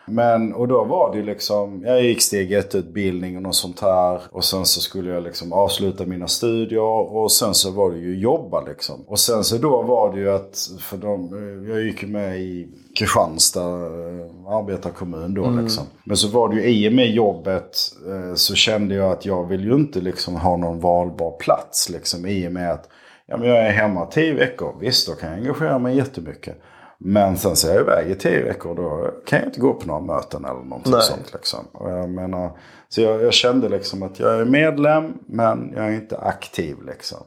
Men, 0.08 0.54
och 0.54 0.68
då 0.68 0.84
var 0.84 1.16
det 1.16 1.22
liksom, 1.22 1.82
jag 1.86 2.02
gick 2.02 2.22
steg 2.22 2.52
ett 2.52 2.74
utbildning 2.74 3.36
och 3.36 3.42
något 3.42 3.54
sånt 3.54 3.80
här. 3.80 4.22
Och 4.30 4.44
sen 4.44 4.64
så 4.64 4.80
skulle 4.80 5.10
jag 5.10 5.22
liksom 5.22 5.52
avsluta 5.52 6.06
mina 6.06 6.28
studier 6.28 6.80
och 7.16 7.32
sen 7.32 7.54
så 7.54 7.70
var 7.70 7.90
det 7.90 7.98
ju 7.98 8.18
jobba 8.18 8.64
liksom. 8.64 9.04
Och 9.06 9.18
sen 9.18 9.44
så 9.44 9.56
då 9.56 9.82
var 9.82 10.12
det 10.12 10.20
ju 10.20 10.30
att, 10.30 10.68
för 10.80 10.96
de, 10.96 11.30
jag 11.68 11.82
gick 11.82 12.02
med 12.02 12.40
i 12.40 12.68
Kristianstad 12.98 13.60
eh, 13.60 14.52
arbetarkommun 14.52 15.34
då 15.34 15.50
liksom. 15.50 15.84
Men 16.04 16.16
så 16.16 16.28
var 16.28 16.48
det 16.48 16.54
ju 16.54 16.68
i 16.68 16.88
och 16.88 16.92
med 16.92 17.10
jobbet 17.10 17.76
eh, 18.06 18.34
så 18.34 18.54
kände 18.54 18.94
jag 18.94 19.12
att 19.12 19.26
jag 19.26 19.48
vill 19.48 19.64
ju 19.64 19.74
inte 19.74 20.00
liksom 20.00 20.36
ha 20.36 20.56
någon 20.56 20.80
valbar 20.80 21.30
plats 21.30 21.88
liksom 21.88 22.26
i 22.26 22.48
och 22.48 22.52
med 22.52 22.72
att 22.72 22.88
ja, 23.26 23.36
men 23.36 23.48
jag 23.48 23.58
är 23.58 23.70
hemma 23.70 24.06
tio 24.06 24.34
veckor. 24.34 24.76
Visst, 24.80 25.08
då 25.08 25.14
kan 25.14 25.28
jag 25.28 25.38
engagera 25.38 25.78
mig 25.78 25.96
jättemycket. 25.96 26.60
Men 27.00 27.36
sen 27.36 27.56
så 27.56 27.68
är 27.68 27.74
jag 27.74 27.82
iväg 27.82 28.10
i 28.10 28.14
tio 28.14 28.42
veckor 28.42 28.74
då 28.74 29.10
kan 29.26 29.38
jag 29.38 29.48
inte 29.48 29.60
gå 29.60 29.74
på 29.74 29.86
några 29.86 30.00
möten 30.00 30.44
eller 30.44 30.64
någonting 30.64 30.92
Nej. 30.92 31.02
sånt. 31.02 31.32
Liksom. 31.32 31.66
Och 31.72 31.90
jag 31.90 32.10
menar, 32.10 32.50
så 32.88 33.00
jag, 33.00 33.22
jag 33.22 33.32
kände 33.32 33.68
liksom 33.68 34.02
att 34.02 34.18
jag 34.18 34.40
är 34.40 34.44
medlem 34.44 35.14
men 35.26 35.72
jag 35.76 35.86
är 35.86 35.92
inte 35.92 36.18
aktiv 36.18 36.76
liksom. 36.86 37.18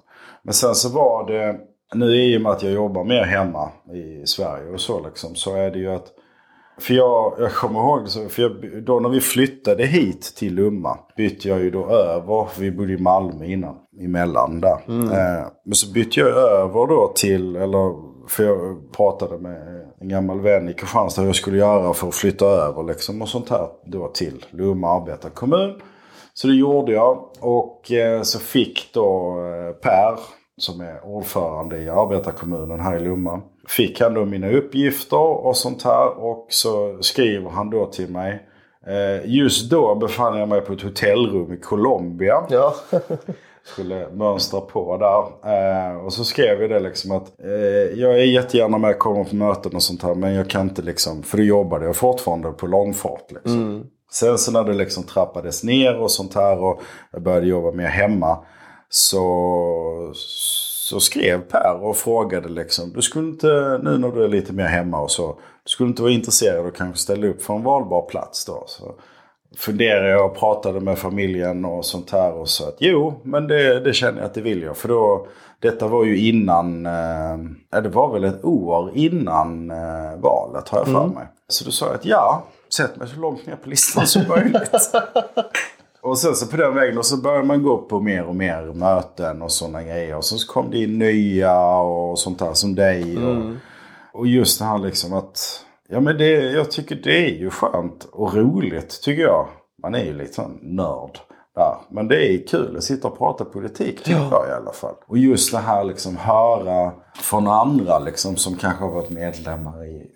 Men 0.43 0.53
sen 0.53 0.75
så 0.75 0.89
var 0.89 1.27
det, 1.27 1.55
nu 1.93 2.15
i 2.15 2.37
och 2.37 2.41
med 2.41 2.51
att 2.51 2.63
jag 2.63 2.71
jobbar 2.71 3.03
mer 3.03 3.23
hemma 3.23 3.69
i 3.93 4.25
Sverige 4.27 4.71
och 4.71 4.81
så 4.81 5.05
liksom, 5.05 5.35
så 5.35 5.55
är 5.55 5.71
det 5.71 5.79
ju 5.79 5.91
att 5.91 6.07
för 6.79 6.93
jag, 6.93 7.35
jag 7.39 7.51
kommer 7.51 7.79
ihåg, 7.79 8.09
så, 8.09 8.29
för 8.29 8.41
jag, 8.41 8.83
då 8.83 8.99
när 8.99 9.09
vi 9.09 9.21
flyttade 9.21 9.85
hit 9.85 10.33
till 10.37 10.55
Lumma 10.55 10.97
bytte 11.17 11.49
jag 11.49 11.59
ju 11.59 11.71
då 11.71 11.89
över, 11.89 12.47
vi 12.59 12.71
bodde 12.71 12.93
i 12.93 12.97
Malmö 12.97 13.45
innan, 13.45 13.75
emellan 14.01 14.61
där. 14.61 14.77
Eh, 14.87 15.47
men 15.65 15.73
så 15.73 15.93
bytte 15.93 16.19
jag 16.19 16.29
över 16.29 16.87
då 16.87 17.11
till, 17.15 17.55
eller 17.55 18.10
för 18.31 18.43
jag 18.43 18.91
pratade 18.91 19.37
med 19.37 19.87
en 19.99 20.09
gammal 20.09 20.39
vän 20.39 20.69
i 20.69 20.73
Kristianstad 20.73 21.21
hur 21.21 21.29
jag 21.29 21.35
skulle 21.35 21.57
göra 21.57 21.93
för 21.93 22.07
att 22.07 22.15
flytta 22.15 22.45
över 22.45 22.83
liksom 22.83 23.21
och 23.21 23.29
sånt 23.29 23.49
här 23.49 23.67
då 23.85 24.07
till 24.07 24.45
Lumma 24.49 25.01
arbetarkommun. 25.01 25.81
Så 26.33 26.47
det 26.47 26.53
gjorde 26.53 26.91
jag 26.91 27.29
och 27.39 27.91
eh, 27.91 28.21
så 28.21 28.39
fick 28.39 28.93
då 28.93 29.37
eh, 29.39 29.73
Per, 29.73 30.19
som 30.57 30.81
är 30.81 31.05
ordförande 31.05 31.77
i 31.77 31.89
arbetarkommunen 31.89 32.79
här 32.79 32.95
i 32.95 32.99
Lomma, 32.99 33.41
fick 33.67 34.01
han 34.01 34.13
då 34.13 34.25
mina 34.25 34.49
uppgifter 34.49 35.45
och 35.45 35.57
sånt 35.57 35.83
här 35.83 36.23
och 36.23 36.47
så 36.49 36.97
skriver 37.01 37.49
han 37.49 37.69
då 37.69 37.85
till 37.85 38.11
mig. 38.11 38.47
Eh, 38.87 39.31
just 39.31 39.71
då 39.71 39.95
befann 39.95 40.39
jag 40.39 40.49
mig 40.49 40.61
på 40.61 40.73
ett 40.73 40.81
hotellrum 40.81 41.53
i 41.53 41.57
Colombia. 41.57 42.43
Ja. 42.49 42.75
skulle 43.63 44.09
mönstra 44.09 44.61
på 44.61 44.97
där. 44.97 45.51
Eh, 45.53 46.05
och 46.05 46.13
så 46.13 46.23
skrev 46.23 46.61
jag 46.61 46.69
det 46.69 46.79
liksom 46.79 47.11
att 47.11 47.39
eh, 47.43 47.99
jag 47.99 48.11
är 48.11 48.23
jättegärna 48.23 48.77
med 48.77 48.91
och 48.91 48.99
kommer 48.99 49.23
på 49.23 49.35
möten 49.35 49.75
och 49.75 49.83
sånt 49.83 50.03
här. 50.03 50.15
Men 50.15 50.33
jag 50.33 50.49
kan 50.49 50.69
inte 50.69 50.81
liksom, 50.81 51.23
för 51.23 51.37
då 51.37 51.43
jobbade 51.43 51.85
jag 51.85 51.95
fortfarande 51.95 52.51
på 52.51 52.67
långfart. 52.67 53.31
Liksom. 53.31 53.63
Mm. 53.63 53.83
Sen 54.11 54.37
så 54.37 54.51
när 54.51 54.63
det 54.63 54.73
liksom 54.73 55.03
trappades 55.03 55.63
ner 55.63 55.99
och 55.99 56.11
sånt 56.11 56.35
här 56.35 56.63
och 56.63 56.81
jag 57.11 57.21
började 57.21 57.47
jobba 57.47 57.71
mer 57.71 57.87
hemma. 57.87 58.37
Så, 58.89 60.11
så 60.13 60.99
skrev 60.99 61.41
Per 61.41 61.83
och 61.83 61.97
frågade 61.97 62.49
liksom. 62.49 62.93
Du 62.93 63.01
skulle 63.01 63.27
inte, 63.27 63.79
nu 63.83 63.97
när 63.97 64.11
du 64.11 64.23
är 64.23 64.27
lite 64.27 64.53
mer 64.53 64.65
hemma 64.65 65.01
och 65.01 65.11
så. 65.11 65.27
Du 65.63 65.69
skulle 65.69 65.89
inte 65.89 66.01
vara 66.01 66.11
intresserad 66.11 66.65
och 66.65 66.75
kanske 66.75 66.99
ställa 66.99 67.27
upp 67.27 67.41
för 67.41 67.53
en 67.53 67.63
valbar 67.63 68.01
plats 68.01 68.45
då. 68.45 68.63
Så 68.67 68.95
funderade 69.57 70.09
jag 70.09 70.25
och 70.25 70.37
pratade 70.37 70.79
med 70.79 70.97
familjen 70.97 71.65
och 71.65 71.85
sånt 71.85 72.11
här 72.11 72.33
och 72.33 72.49
sa 72.49 72.67
att 72.67 72.77
jo, 72.79 73.19
men 73.23 73.47
det, 73.47 73.79
det 73.79 73.93
känner 73.93 74.17
jag 74.17 74.25
att 74.25 74.33
det 74.33 74.41
vill 74.41 74.61
jag. 74.61 74.77
För 74.77 74.87
då, 74.87 75.27
detta 75.59 75.87
var 75.87 76.05
ju 76.05 76.27
innan, 76.27 76.85
eh, 76.85 77.81
det 77.81 77.89
var 77.89 78.13
väl 78.13 78.23
ett 78.23 78.45
år 78.45 78.91
innan 78.93 79.71
eh, 79.71 80.19
valet 80.19 80.69
har 80.69 80.77
jag 80.77 80.87
för 80.87 81.07
mig. 81.07 81.27
Så 81.47 81.65
då 81.65 81.71
sa 81.71 81.85
jag 81.85 81.95
att 81.95 82.05
ja, 82.05 82.43
sätt 82.73 82.95
mig 82.97 83.07
så 83.07 83.19
långt 83.19 83.45
ner 83.45 83.55
på 83.55 83.69
listan 83.69 84.07
som 84.07 84.27
möjligt. 84.27 84.71
och 86.01 86.17
sen 86.17 86.35
så 86.35 86.47
på 86.47 86.57
den 86.57 86.75
vägen 86.75 86.97
och 86.97 87.05
så 87.05 87.17
började 87.17 87.43
man 87.45 87.63
gå 87.63 87.77
på 87.77 87.99
mer 87.99 88.23
och 88.23 88.35
mer 88.35 88.61
möten 88.61 89.41
och 89.41 89.51
sådana 89.51 89.83
grejer. 89.83 90.15
Och 90.15 90.25
så 90.25 90.47
kom 90.47 90.71
det 90.71 90.77
in 90.77 90.99
nya 90.99 91.77
och 91.77 92.19
sånt 92.19 92.39
där 92.39 92.53
som 92.53 92.75
dig. 92.75 93.17
Och, 93.17 93.53
och 94.19 94.27
just 94.27 94.59
det 94.59 94.65
här 94.65 94.77
liksom 94.77 95.13
att 95.13 95.65
Ja 95.93 95.99
men 95.99 96.17
det, 96.17 96.29
jag 96.31 96.71
tycker 96.71 96.95
det 96.95 97.25
är 97.25 97.31
ju 97.31 97.49
skönt 97.49 98.07
och 98.11 98.33
roligt 98.33 99.01
tycker 99.01 99.21
jag. 99.21 99.47
Man 99.83 99.95
är 99.95 100.03
ju 100.03 100.13
lite 100.17 100.33
sån 100.33 100.59
nörd 100.61 101.19
där. 101.55 101.75
Men 101.89 102.07
det 102.07 102.27
är 102.27 102.47
kul 102.47 102.77
att 102.77 102.83
sitta 102.83 103.07
och 103.07 103.17
prata 103.17 103.45
politik 103.45 104.03
tycker 104.03 104.29
jag 104.31 104.49
i 104.49 104.51
alla 104.51 104.71
fall. 104.71 104.95
Och 105.07 105.17
just 105.17 105.51
det 105.51 105.57
här 105.57 105.83
liksom 105.83 106.17
höra 106.17 106.91
från 107.15 107.47
andra 107.47 107.99
liksom 107.99 108.35
som 108.35 108.55
kanske 108.55 108.83
har 108.83 108.91
varit 108.91 109.09
medlemmar 109.09 109.85
i 109.85 110.11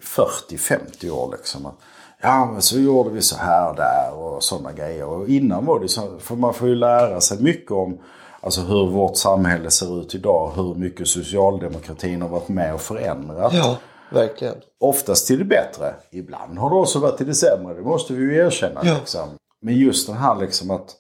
40-50 0.50 1.10
år 1.10 1.32
liksom. 1.38 1.66
Att, 1.66 1.76
ja 2.22 2.50
men 2.52 2.62
så 2.62 2.80
gjorde 2.80 3.10
vi 3.10 3.22
så 3.22 3.38
här 3.38 3.76
där 3.76 4.18
och 4.18 4.44
sådana 4.44 4.72
grejer. 4.72 5.06
Och 5.06 5.28
innan 5.28 5.66
var 5.66 5.80
det 5.80 5.88
så, 5.88 6.18
för 6.20 6.36
man 6.36 6.54
får 6.54 6.68
ju 6.68 6.76
lära 6.76 7.22
sig 7.22 7.42
mycket 7.42 7.72
om 7.72 7.98
Alltså 8.42 8.62
hur 8.62 8.90
vårt 8.90 9.18
samhälle 9.18 9.72
ser 9.72 10.02
ut 10.02 10.16
idag. 10.16 10.52
Hur 10.56 10.76
mycket 10.76 11.08
socialdemokratin 11.08 12.22
har 12.22 12.30
varit 12.30 12.48
med 12.48 12.74
och 12.74 12.82
förändrat. 12.82 13.54
ja, 13.54 13.78
verkligen. 14.12 14.56
Oftast 14.80 15.28
till 15.28 15.40
det 15.40 15.46
bättre. 15.46 15.96
Ibland 16.12 16.58
har 16.58 16.70
det 16.70 16.76
också 16.76 17.00
varit 17.00 17.18
till 17.18 17.28
det 17.28 17.36
sämre. 17.36 17.74
Det 17.74 17.82
måste 17.82 18.14
vi 18.14 18.22
ju 18.24 18.38
erkänna. 18.38 18.82
Ja. 18.84 18.94
Liksom. 19.00 19.30
Men 19.62 19.76
just 19.76 20.08
den 20.08 20.18
här 20.18 20.36
liksom 20.36 20.72
att 20.72 20.96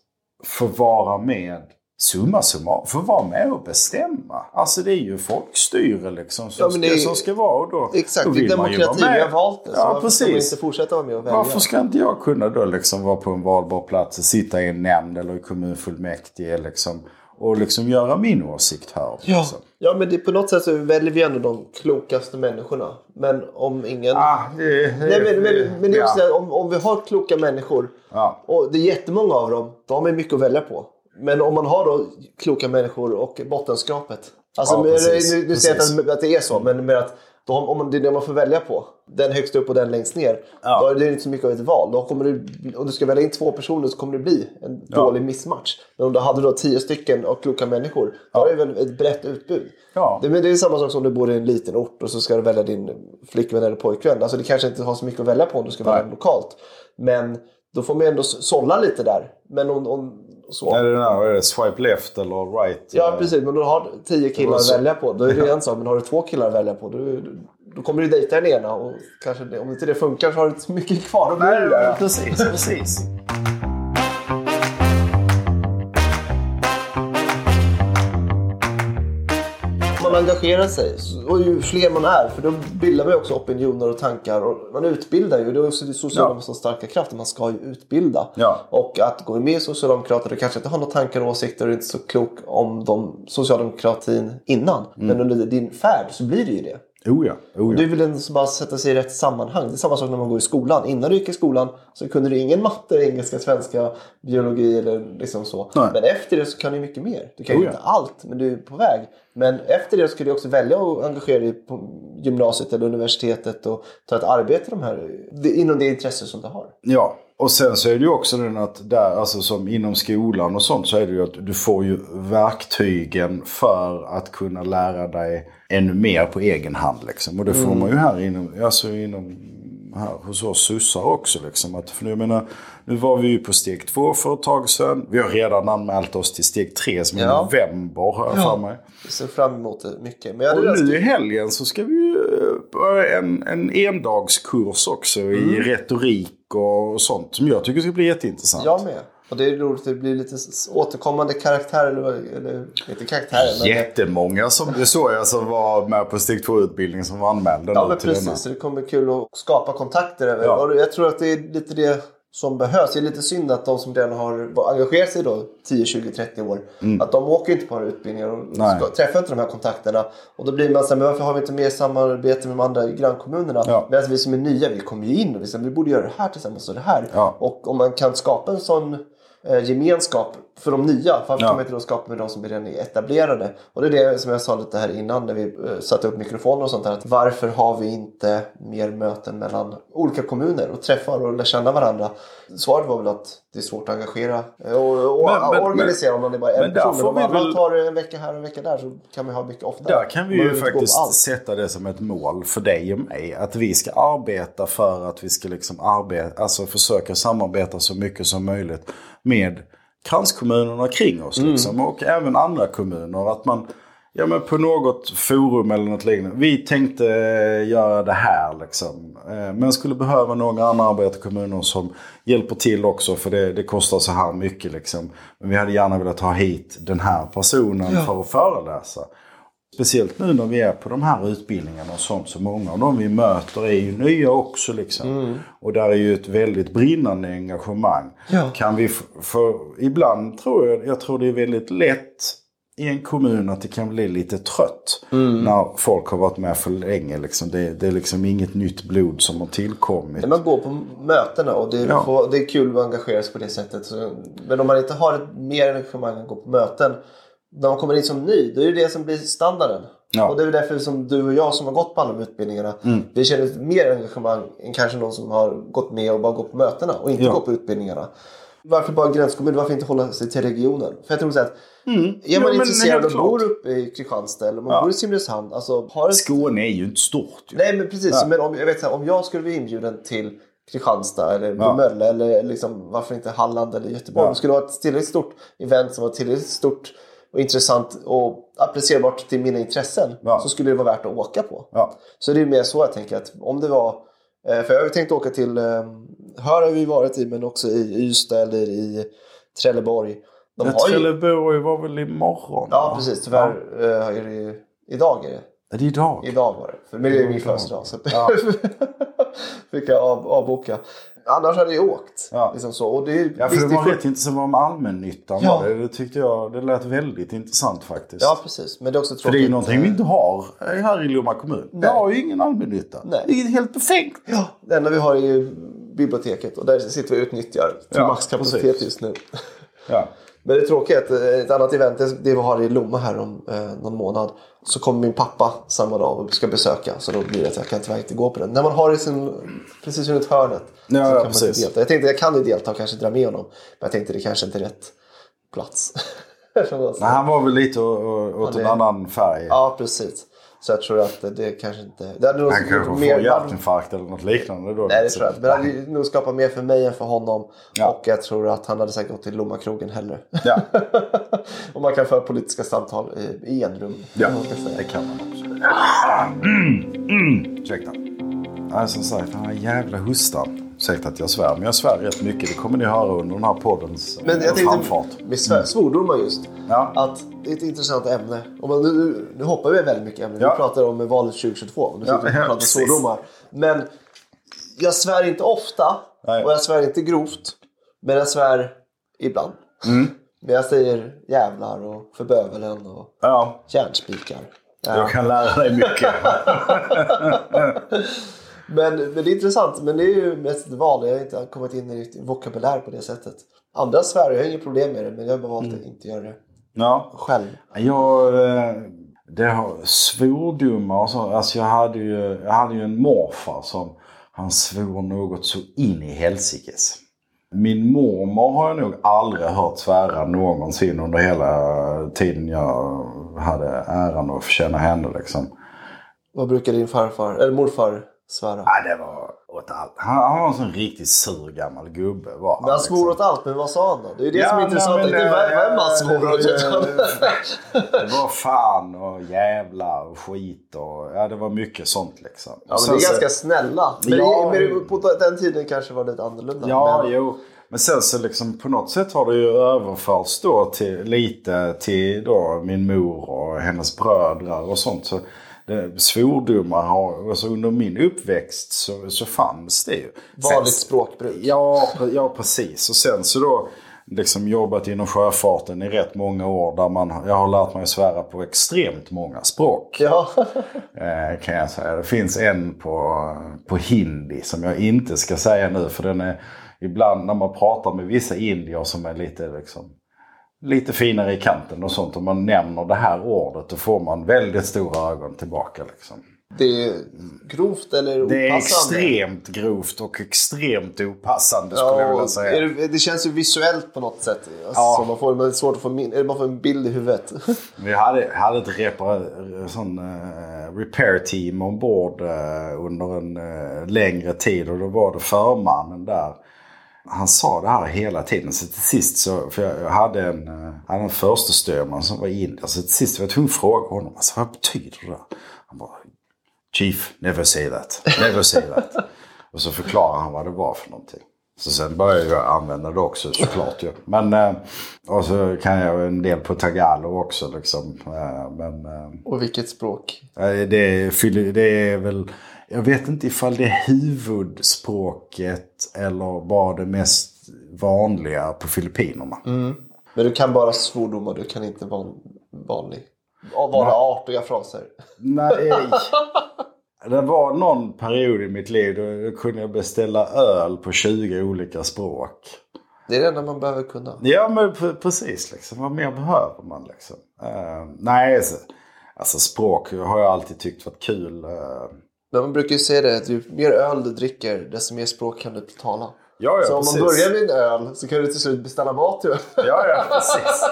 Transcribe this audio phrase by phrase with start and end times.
[0.45, 1.62] få vara med.
[2.01, 2.85] Summa summarum.
[2.88, 4.45] Få vara med och bestämma.
[4.53, 7.65] Alltså det är ju folkstyre liksom som, Ja, det ska, är- som ska vara.
[7.65, 9.13] Och då, Exakt, då det är vill man ju demokrati.
[9.15, 9.71] Vi har valt det.
[9.71, 10.51] Så Ja, man precis.
[10.51, 11.38] inte fortsätta vara med och välja?
[11.38, 14.67] Varför ska inte jag kunna då liksom vara på en valbar plats och sitta i
[14.69, 17.03] en nämnd eller i kommunfullmäktige liksom,
[17.37, 19.19] och liksom göra min åsikt hörd?
[19.21, 19.57] Ja, Liksom.
[19.79, 22.97] ja men det, på något sätt så väljer vi ändå de klokaste människorna.
[23.13, 24.17] Men om ingen...
[24.17, 26.25] Ah, det, Nej, men, men, men det är också ja.
[26.25, 28.43] det, om, om vi har kloka människor Ja.
[28.45, 30.85] och det är jättemånga av dem, då har man mycket att välja på.
[31.19, 32.05] Men om man har då
[32.37, 34.19] kloka människor och bottenskrapet.
[34.57, 37.15] Alltså, Ja, precis, nu, nu säger jag att, att det är så, men med att
[37.47, 38.85] då, om det är det man får välja på.
[39.07, 40.39] Den högst upp och den längst ner.
[40.63, 40.79] Ja.
[40.81, 41.89] Då är det inte så mycket av ett val.
[41.91, 44.81] Då kommer det, om du ska välja in två personer så kommer det bli en
[44.87, 44.95] Ja.
[44.97, 45.77] dålig missmatch.
[45.97, 48.97] Men om du hade då tio stycken och kloka människor, då är det väl ett
[48.97, 49.71] brett utbud.
[49.93, 50.19] Ja.
[50.21, 52.21] Det, men det är samma sak som du bor i en liten ort och så
[52.21, 52.89] ska du välja din
[53.27, 54.21] flickvän eller pojkvän.
[54.23, 56.11] Alltså det kanske inte har så mycket att välja på om du ska välja Nej.
[56.11, 56.57] lokalt.
[56.97, 57.37] Men
[57.75, 59.31] då får man ändå s- sålla lite där.
[59.49, 60.75] Men om, om så.
[60.75, 62.89] Är det den här, är det swipe left eller right?
[62.91, 65.13] Ja precis, men då har du tio killar att välja på.
[65.13, 65.77] Då är det en sak.
[65.77, 66.97] Men har du två killar att välja på då,
[67.75, 68.73] då kommer du dejta den ena.
[68.73, 68.91] Och
[69.23, 71.29] kanske det, om inte det funkar så har du inte så mycket kvar.
[71.29, 71.93] Då blir Nej, där.
[71.93, 72.99] precis, precis.
[80.15, 80.95] Man engagerar sig
[81.27, 84.74] och ju fler man är för då bildar man ju också opinioner och tankar och
[84.74, 85.53] man utbildar ju.
[85.53, 87.15] Det är också sociala som starka krafter.
[87.15, 88.27] Man ska ju utbilda.
[88.36, 88.65] Ja.
[88.69, 91.72] Och att gå med i Socialdemokraterna, du kanske inte har några tankar och åsikter och
[91.72, 94.86] är inte så klok om de, socialdemokratin innan.
[94.95, 96.77] Men under din färd så blir det ju det.
[97.07, 97.77] Oh ja, oh ja.
[97.77, 99.67] Du vill inte bara sätta sig i rätt sammanhang.
[99.67, 100.85] Det är samma sak när man går i skolan.
[100.85, 105.45] Innan du gick i skolan så kunde du ingen matte, engelska, svenska, biologi eller liksom
[105.45, 105.71] så.
[105.75, 105.89] Nej.
[105.93, 107.31] Men efter det så kan du mycket mer.
[107.38, 107.69] Du kan Oh ja.
[107.69, 109.00] inte allt, men du är på väg.
[109.33, 113.65] Men efter det så ska du också välja att engagera dig på gymnasiet eller universitetet
[113.65, 116.67] och ta ett arbete de här, det- inom det intresse som du har.
[116.81, 120.55] Ja, och sen så är det ju också den att där, alltså som inom skolan
[120.55, 125.07] och sånt så är det ju att du får ju verktygen för att kunna lära
[125.07, 127.39] dig ännu mer på egen hand liksom.
[127.39, 129.37] Och det får man ju här inom, alltså inom
[129.95, 131.75] här hos oss sossar också liksom.
[131.75, 132.47] Att, för jag menar,
[132.85, 135.05] nu var vi ju på steg två för ett tag sedan.
[135.11, 137.41] Vi har redan anmält oss till steg tre som är Ja.
[137.51, 138.77] november har jag för mig.
[139.03, 140.35] Jag ser fram emot det mycket.
[140.35, 142.15] Men Och nu i helgen så ska vi ju
[143.01, 147.35] eh, en, en endagskurs också i retorik och sånt.
[147.35, 148.65] Som jag tycker ska bli jätteintressant.
[148.65, 149.00] Jag med.
[149.29, 150.35] Och det är roligt, det blir lite
[150.74, 152.01] återkommande karaktär, eller,
[152.38, 153.67] eller inte karaktärer, men...
[153.67, 157.88] Jättemånga som det såg jag som var med på steg 2-utbildningen som var anmälda Ja
[157.88, 158.38] men precis, denna.
[158.38, 160.27] så det kommer bli kul att skapa kontakter.
[160.27, 160.55] över- Ja.
[160.65, 162.03] Och jag tror att det är lite det
[162.35, 162.93] som behövs.
[162.93, 166.41] Det är lite synd att de som redan har engagerat sig då 10, 20, 30
[166.41, 166.59] år.
[166.99, 168.79] Att de åker inte på utbildningarna och Mm.
[168.79, 170.05] Ska, träffar inte de här kontakterna.
[170.35, 172.63] Och då blir man så här, men varför har vi inte mer samarbete med de
[172.63, 173.63] andra grannkommunerna?
[173.67, 173.87] Ja.
[173.91, 176.01] Medan vi som är nya, vi kommer ju in och vi, säger, vi borde göra
[176.01, 177.07] det här tillsammans och det här.
[177.13, 177.35] Ja.
[177.39, 178.97] Och om man kan skapa en sån
[179.43, 181.13] eh, gemenskap för de nya.
[181.27, 181.47] Varför Ja.
[181.47, 183.53] kan man inte då skapa med de som redan är etablerade?
[183.74, 186.17] Och det är det som jag sa lite här innan när vi eh, satte upp
[186.17, 186.91] mikrofoner och sånt där.
[186.91, 191.71] Att varför har vi inte mer möten mellan olika kommuner och träffar och lära känna
[191.71, 192.09] varandra?
[192.57, 196.15] Svaret var väl att det är svårt att engagera eh, och, och Men- men- organisera
[196.15, 196.95] om man är bara en men person.
[196.97, 199.25] Men om vi alla väl- tar en vecka här och en vecka där så kan
[199.25, 199.88] man ha mycket oftare.
[200.00, 203.33] Där kan vi Man ju faktiskt sätta det som ett mål för dig och mig.
[203.33, 208.27] Att vi ska arbeta för att vi ska liksom arbeta, alltså försöka samarbeta så mycket
[208.27, 208.91] som möjligt
[209.24, 209.59] med
[210.09, 211.38] kranskommunerna kring oss.
[211.38, 211.51] Mm.
[211.51, 213.31] Liksom, och även andra kommuner.
[213.31, 213.67] Att man
[214.17, 216.38] ja, men på något forum eller något liknande.
[216.38, 219.17] Vi tänkte eh, göra det här liksom.
[219.27, 221.93] Eh, Men skulle behöva några andra arbetarkommuner som
[222.24, 223.15] hjälper till också.
[223.15, 225.09] För det, det kostar så här mycket liksom.
[225.39, 229.01] Men vi hade gärna velat ha hit den här personen för att föreläsa.
[229.75, 232.29] Speciellt nu när vi är på de här utbildningarna och sånt.
[232.29, 235.36] Så många av dem vi möter är ju nya också liksom.
[235.62, 238.12] Och där är ju ett väldigt brinnande engagemang.
[238.32, 238.50] Ja.
[238.53, 238.88] Kan vi,
[239.22, 242.36] för ibland tror jag, jag tror det är väldigt lätt
[242.77, 245.05] i en kommun att det kan bli lite trött.
[245.44, 247.50] När folk har varit med för länge liksom.
[247.50, 250.22] Det, det är liksom inget nytt blod som har tillkommit.
[250.22, 252.03] När man går på mötena och det, Ja.
[252.05, 253.86] får, det är kul att engagera sig på det sättet.
[253.86, 254.12] Så,
[254.48, 256.91] men om man inte har ett mer engagemang att gå på möten.
[257.57, 259.81] När man kommer in som ny, då är det det som blir standarden.
[260.12, 260.29] Ja.
[260.29, 262.74] Och det är därför som du och jag som har gått på alla de utbildningarna.
[263.13, 266.57] Vi känner mer engagemang än kanske någon som har gått med och bara gått på
[266.57, 267.31] mötena och inte Ja.
[267.33, 268.07] gått på utbildningarna.
[268.63, 269.55] Varför bara gränskommun?
[269.55, 270.93] Varför inte hålla sig till regionen?
[271.07, 271.53] För jag tror så att
[271.85, 274.81] är man men intresserad och bor uppe i Kristianstad eller man Ja.
[274.81, 275.53] bor i Simrishamn.
[275.53, 277.57] Alltså, har ett Skåne är ju inte stort ju.
[277.57, 278.27] Nej men precis, Ja.
[278.27, 280.39] men om, jag vet, här, om jag skulle bli inbjuden till
[280.71, 281.75] Kristianstad eller Ja.
[281.75, 284.25] Mölle eller liksom, varför inte Halland eller Göteborg.
[284.25, 286.93] Om det skulle vara ett tillräckligt stort event som var tillräckligt stort
[287.35, 290.39] och intressant och applicerbart till mina intressen Ja.
[290.39, 291.65] så skulle det vara värt att åka på.
[291.71, 291.93] Ja.
[292.19, 293.95] Så det är mer så jag tänker att om det var
[294.47, 295.63] eh, för jag har ju tänkt åka till eh,
[296.37, 299.05] Hör har vi varit i men också i Ystad eller i
[299.61, 300.17] Trelleborg.
[300.57, 302.67] De Ja, har ju, Trelleborg var väl imorgon?
[302.71, 302.95] ja va?
[302.95, 305.41] precis, tyvärr eh, är det ju, idag är det.
[305.71, 306.25] Ja, det är idag.
[306.27, 306.89] Idag var det.
[306.89, 307.87] För men det är min födelsedag.
[307.87, 308.29] Så Ja.
[309.71, 310.77] fick jag av, avboka.
[311.27, 312.29] Annars hade jag åkt.
[312.32, 312.51] Ja.
[312.53, 312.88] Liksom så.
[312.88, 315.39] Och det, Ja, för visst, det var rätt intressant om allmännyttan.
[315.44, 315.62] Ja.
[315.67, 318.22] Det, det tyckte jag, det lät väldigt intressant faktiskt.
[318.22, 318.79] Ja, precis.
[318.81, 319.24] Men det är också tråkigt.
[319.24, 321.70] för det är ju någonting vi inte har här i Lomma kommun.
[321.72, 321.90] Vi Nej.
[321.90, 323.01] har ju ingen allmännytta.
[323.03, 323.24] Nej.
[323.27, 324.14] Det är helt befängt.
[324.25, 325.55] Ja, det enda vi har är ju
[325.96, 326.57] biblioteket.
[326.57, 328.83] Och där sitter vi och utnyttjar till Ja, maxkapacitet precis.
[328.83, 329.14] just nu.
[329.90, 330.07] Ja.
[330.44, 333.18] Men det tråkiga är att eh, ett annat event, det vi har i Lomma här
[333.18, 334.31] om eh, någon månad.
[334.67, 336.93] Så kommer min pappa samma dag och ska besöka.
[336.99, 338.49] Så då blir det att jag kan tyvärr inte gå på den.
[338.49, 339.33] När man har det i sin,
[339.83, 340.63] precis runt hörnet.
[340.87, 341.43] Ja, så kan man precis.
[341.43, 341.79] inte delta.
[341.79, 343.41] Jag tänkte jag kan ju delta och kanske dra med honom.
[343.41, 344.91] Men jag tänkte det kanske inte är rätt
[345.53, 345.93] plats.
[346.55, 349.45] Nej, han var väl lite åt en annan färg.
[349.49, 350.25] Ja, precis.
[350.59, 352.11] Så jag tror att det kanske inte...
[352.20, 354.87] Det hade nog Han kanske får mer- hjärtinfarkt eller något liknande då.
[354.87, 355.41] Nej, det tror jag inte.
[355.41, 357.48] Men det hade nog skapat mer för mig än för honom.
[357.74, 357.87] Ja.
[357.87, 360.18] Och jag tror att han hade säkert gått till Lommakrogen hellre.
[360.44, 360.61] Ja,
[361.74, 363.59] Om man kan föra politiska samtal i, i
[364.13, 364.77] ja man kan säga.
[364.77, 365.46] det kan man också.
[366.46, 367.57] Mm, mm.
[367.57, 367.91] Ursäkta.
[368.72, 370.64] Nej, som sagt, den här jävla hostan.
[370.85, 372.50] Ursäkta att jag svär, men jag svär rätt mycket.
[372.50, 375.19] Det kommer ni höra under den här poddens Men jag eh, tänkte framfart.
[375.19, 376.50] med svär, svordomar just.
[376.69, 376.91] Ja.
[376.95, 378.41] Att det är ett intressant ämne.
[378.61, 380.41] Och man, nu, nu hoppar vi väldigt mycket ämnen.
[380.41, 380.51] Ja.
[380.51, 381.81] Vi pratar om valet 2022.
[381.81, 383.19] Och nu sitter vi och pratar svordomar.
[383.50, 383.83] Men
[384.79, 385.98] jag svär inte ofta.
[386.27, 386.43] Nej.
[386.43, 387.51] Och jag svär inte grovt.
[388.01, 388.71] Men jag svär
[389.19, 389.53] ibland.
[389.85, 390.07] Mm.
[390.41, 394.37] Men jag säger jävlar och förbövelen och Ja, järnspikar.
[394.87, 394.98] Ja.
[394.98, 396.13] jag kan lära dig mycket.
[398.67, 399.81] Men, men det är intressant.
[399.83, 401.07] Men det är ju mest ett val.
[401.07, 403.35] Jag har inte kommit in i vokabulär på det sättet.
[403.73, 405.11] Andra svär, jag har inget problem med det.
[405.11, 405.79] Men jag har bara valt Mm.
[405.79, 406.33] att inte göra det
[406.73, 407.11] ja.
[407.17, 407.45] själv.
[407.75, 408.75] Jag, eh,
[409.27, 411.19] det har svordomar och så.
[411.19, 413.95] Alltså jag hade ju, jag hade ju en morfar som
[414.31, 416.95] han svor något så in i helsikes.
[417.55, 423.05] Min mormor har jag nog aldrig hört svära någonsin under hela tiden jag
[423.39, 425.47] hade äran att känna henne liksom.
[426.33, 428.55] Vad brukar din farfar, eller morfar svära?
[428.55, 429.94] Nej, det var åt allt.
[429.96, 432.29] Han, han var en sån riktigt sur gammal gubbe.
[432.38, 432.96] Var han liksom.
[432.98, 434.09] svor åt allt, men vad sa han då?
[434.18, 434.96] Det är ju det Ja, som är nej, intressant.
[434.98, 436.42] men, inte eh, vem han det svor åt.
[437.92, 442.53] Det var fan och jävla och skit och ja, det var mycket sånt liksom.
[442.59, 443.96] Ja, men Sen det är så- ganska snälla.
[444.07, 446.68] Men, Ja, det, men- på den tiden kanske var det lite annorlunda.
[446.70, 447.38] Ja, men, jo.
[447.70, 452.24] Men sen så liksom på något sätt har det ju överförts då till, lite till
[452.24, 455.05] då min mor och hennes bröder och sånt.
[455.05, 455.20] Så
[455.67, 460.11] det, svordomar har, alltså under min uppväxt så, så fanns det ju.
[460.35, 461.35] Vanligt språkbruk.
[461.41, 462.89] Ja, ja, precis.
[462.89, 463.69] Och sen så då
[464.11, 467.89] liksom jobbat inom sjöfarten i rätt många år där man, jag har lärt mig att
[467.89, 469.97] svära på extremt många språk.
[469.99, 470.29] Ja.
[470.97, 471.95] Eh, kan jag säga.
[471.95, 473.25] Det finns en på,
[473.67, 476.41] på hindi som jag inte ska säga nu för den är
[476.81, 479.91] ibland när man pratar med vissa indier som är lite liksom
[480.65, 482.15] lite finare i kanten och sånt.
[482.17, 485.83] Om man nämner det här ordet då får man väldigt stora ögon tillbaka.
[485.83, 486.17] Liksom.
[486.57, 486.93] Det är
[487.47, 488.35] grovt eller opassande?
[488.35, 492.67] Det är extremt grovt och extremt opassande skulle jag vilja säga.
[492.67, 494.39] Det, det, känns ju visuellt på något sätt.
[494.67, 495.05] Alltså, Ja.
[495.07, 497.33] man, får, man är svårt att få min, man får en bild i huvudet.
[497.75, 504.33] Vi hade, hade ett repar, sån, eh, repair team ombord uh, under en eh, längre
[504.33, 506.33] tid och då var det förmannen där.
[507.07, 508.51] Han sa det här hela tiden.
[508.53, 512.27] Så till sist så, för jag hade en, uh, hade en första styrman som var
[512.27, 512.68] indier.
[512.68, 514.13] Så till sist var jag tvungen att fråga honom.
[514.15, 515.18] Alltså, vad betyder det?
[515.68, 515.89] Han bara
[516.77, 518.01] Chief, never say that.
[518.22, 518.91] Never say that.
[519.53, 521.20] och så förklarade han vad det var för någonting.
[521.59, 523.91] Så sen började jag använda det också såklart ju.
[524.05, 524.51] Men, eh,
[525.07, 528.00] och så kan jag en del på tagalog också liksom.
[528.05, 530.22] Eh, Men eh, Och vilket språk?
[530.39, 532.31] eh, det, är, det är väl,
[532.67, 537.35] jag vet inte ifall det är huvudspråket eller bara det mest
[537.81, 539.37] vanliga på Filippinerna.
[540.13, 542.13] Men du kan bara svordomar, du kan inte van,
[542.67, 543.03] vanlig.
[543.53, 544.81] Vara artiga fraser.
[545.17, 545.73] Nej.
[547.09, 551.83] Det var någon period i mitt liv då kunde jag beställa öl på 20 olika
[551.83, 552.39] språk.
[553.09, 554.19] Det är det enda man behöver kunna.
[554.21, 555.81] Ja men precis liksom.
[555.81, 557.15] Vad mer behöver man liksom?
[557.41, 558.55] Eh, nej, alltså,
[559.15, 561.43] alltså språk har jag alltid tyckt varit kul.
[561.43, 561.49] eh.
[562.35, 565.39] Men man brukar ju säga det att ju mer öl du dricker, desto mer språk
[565.39, 566.05] kan du tala.
[566.37, 567.00] ja, ja, så om precis.
[567.00, 569.37] man börjar med en öl så kan du till slut beställa mat till öl.
[569.55, 570.65] Ja, ja, precis.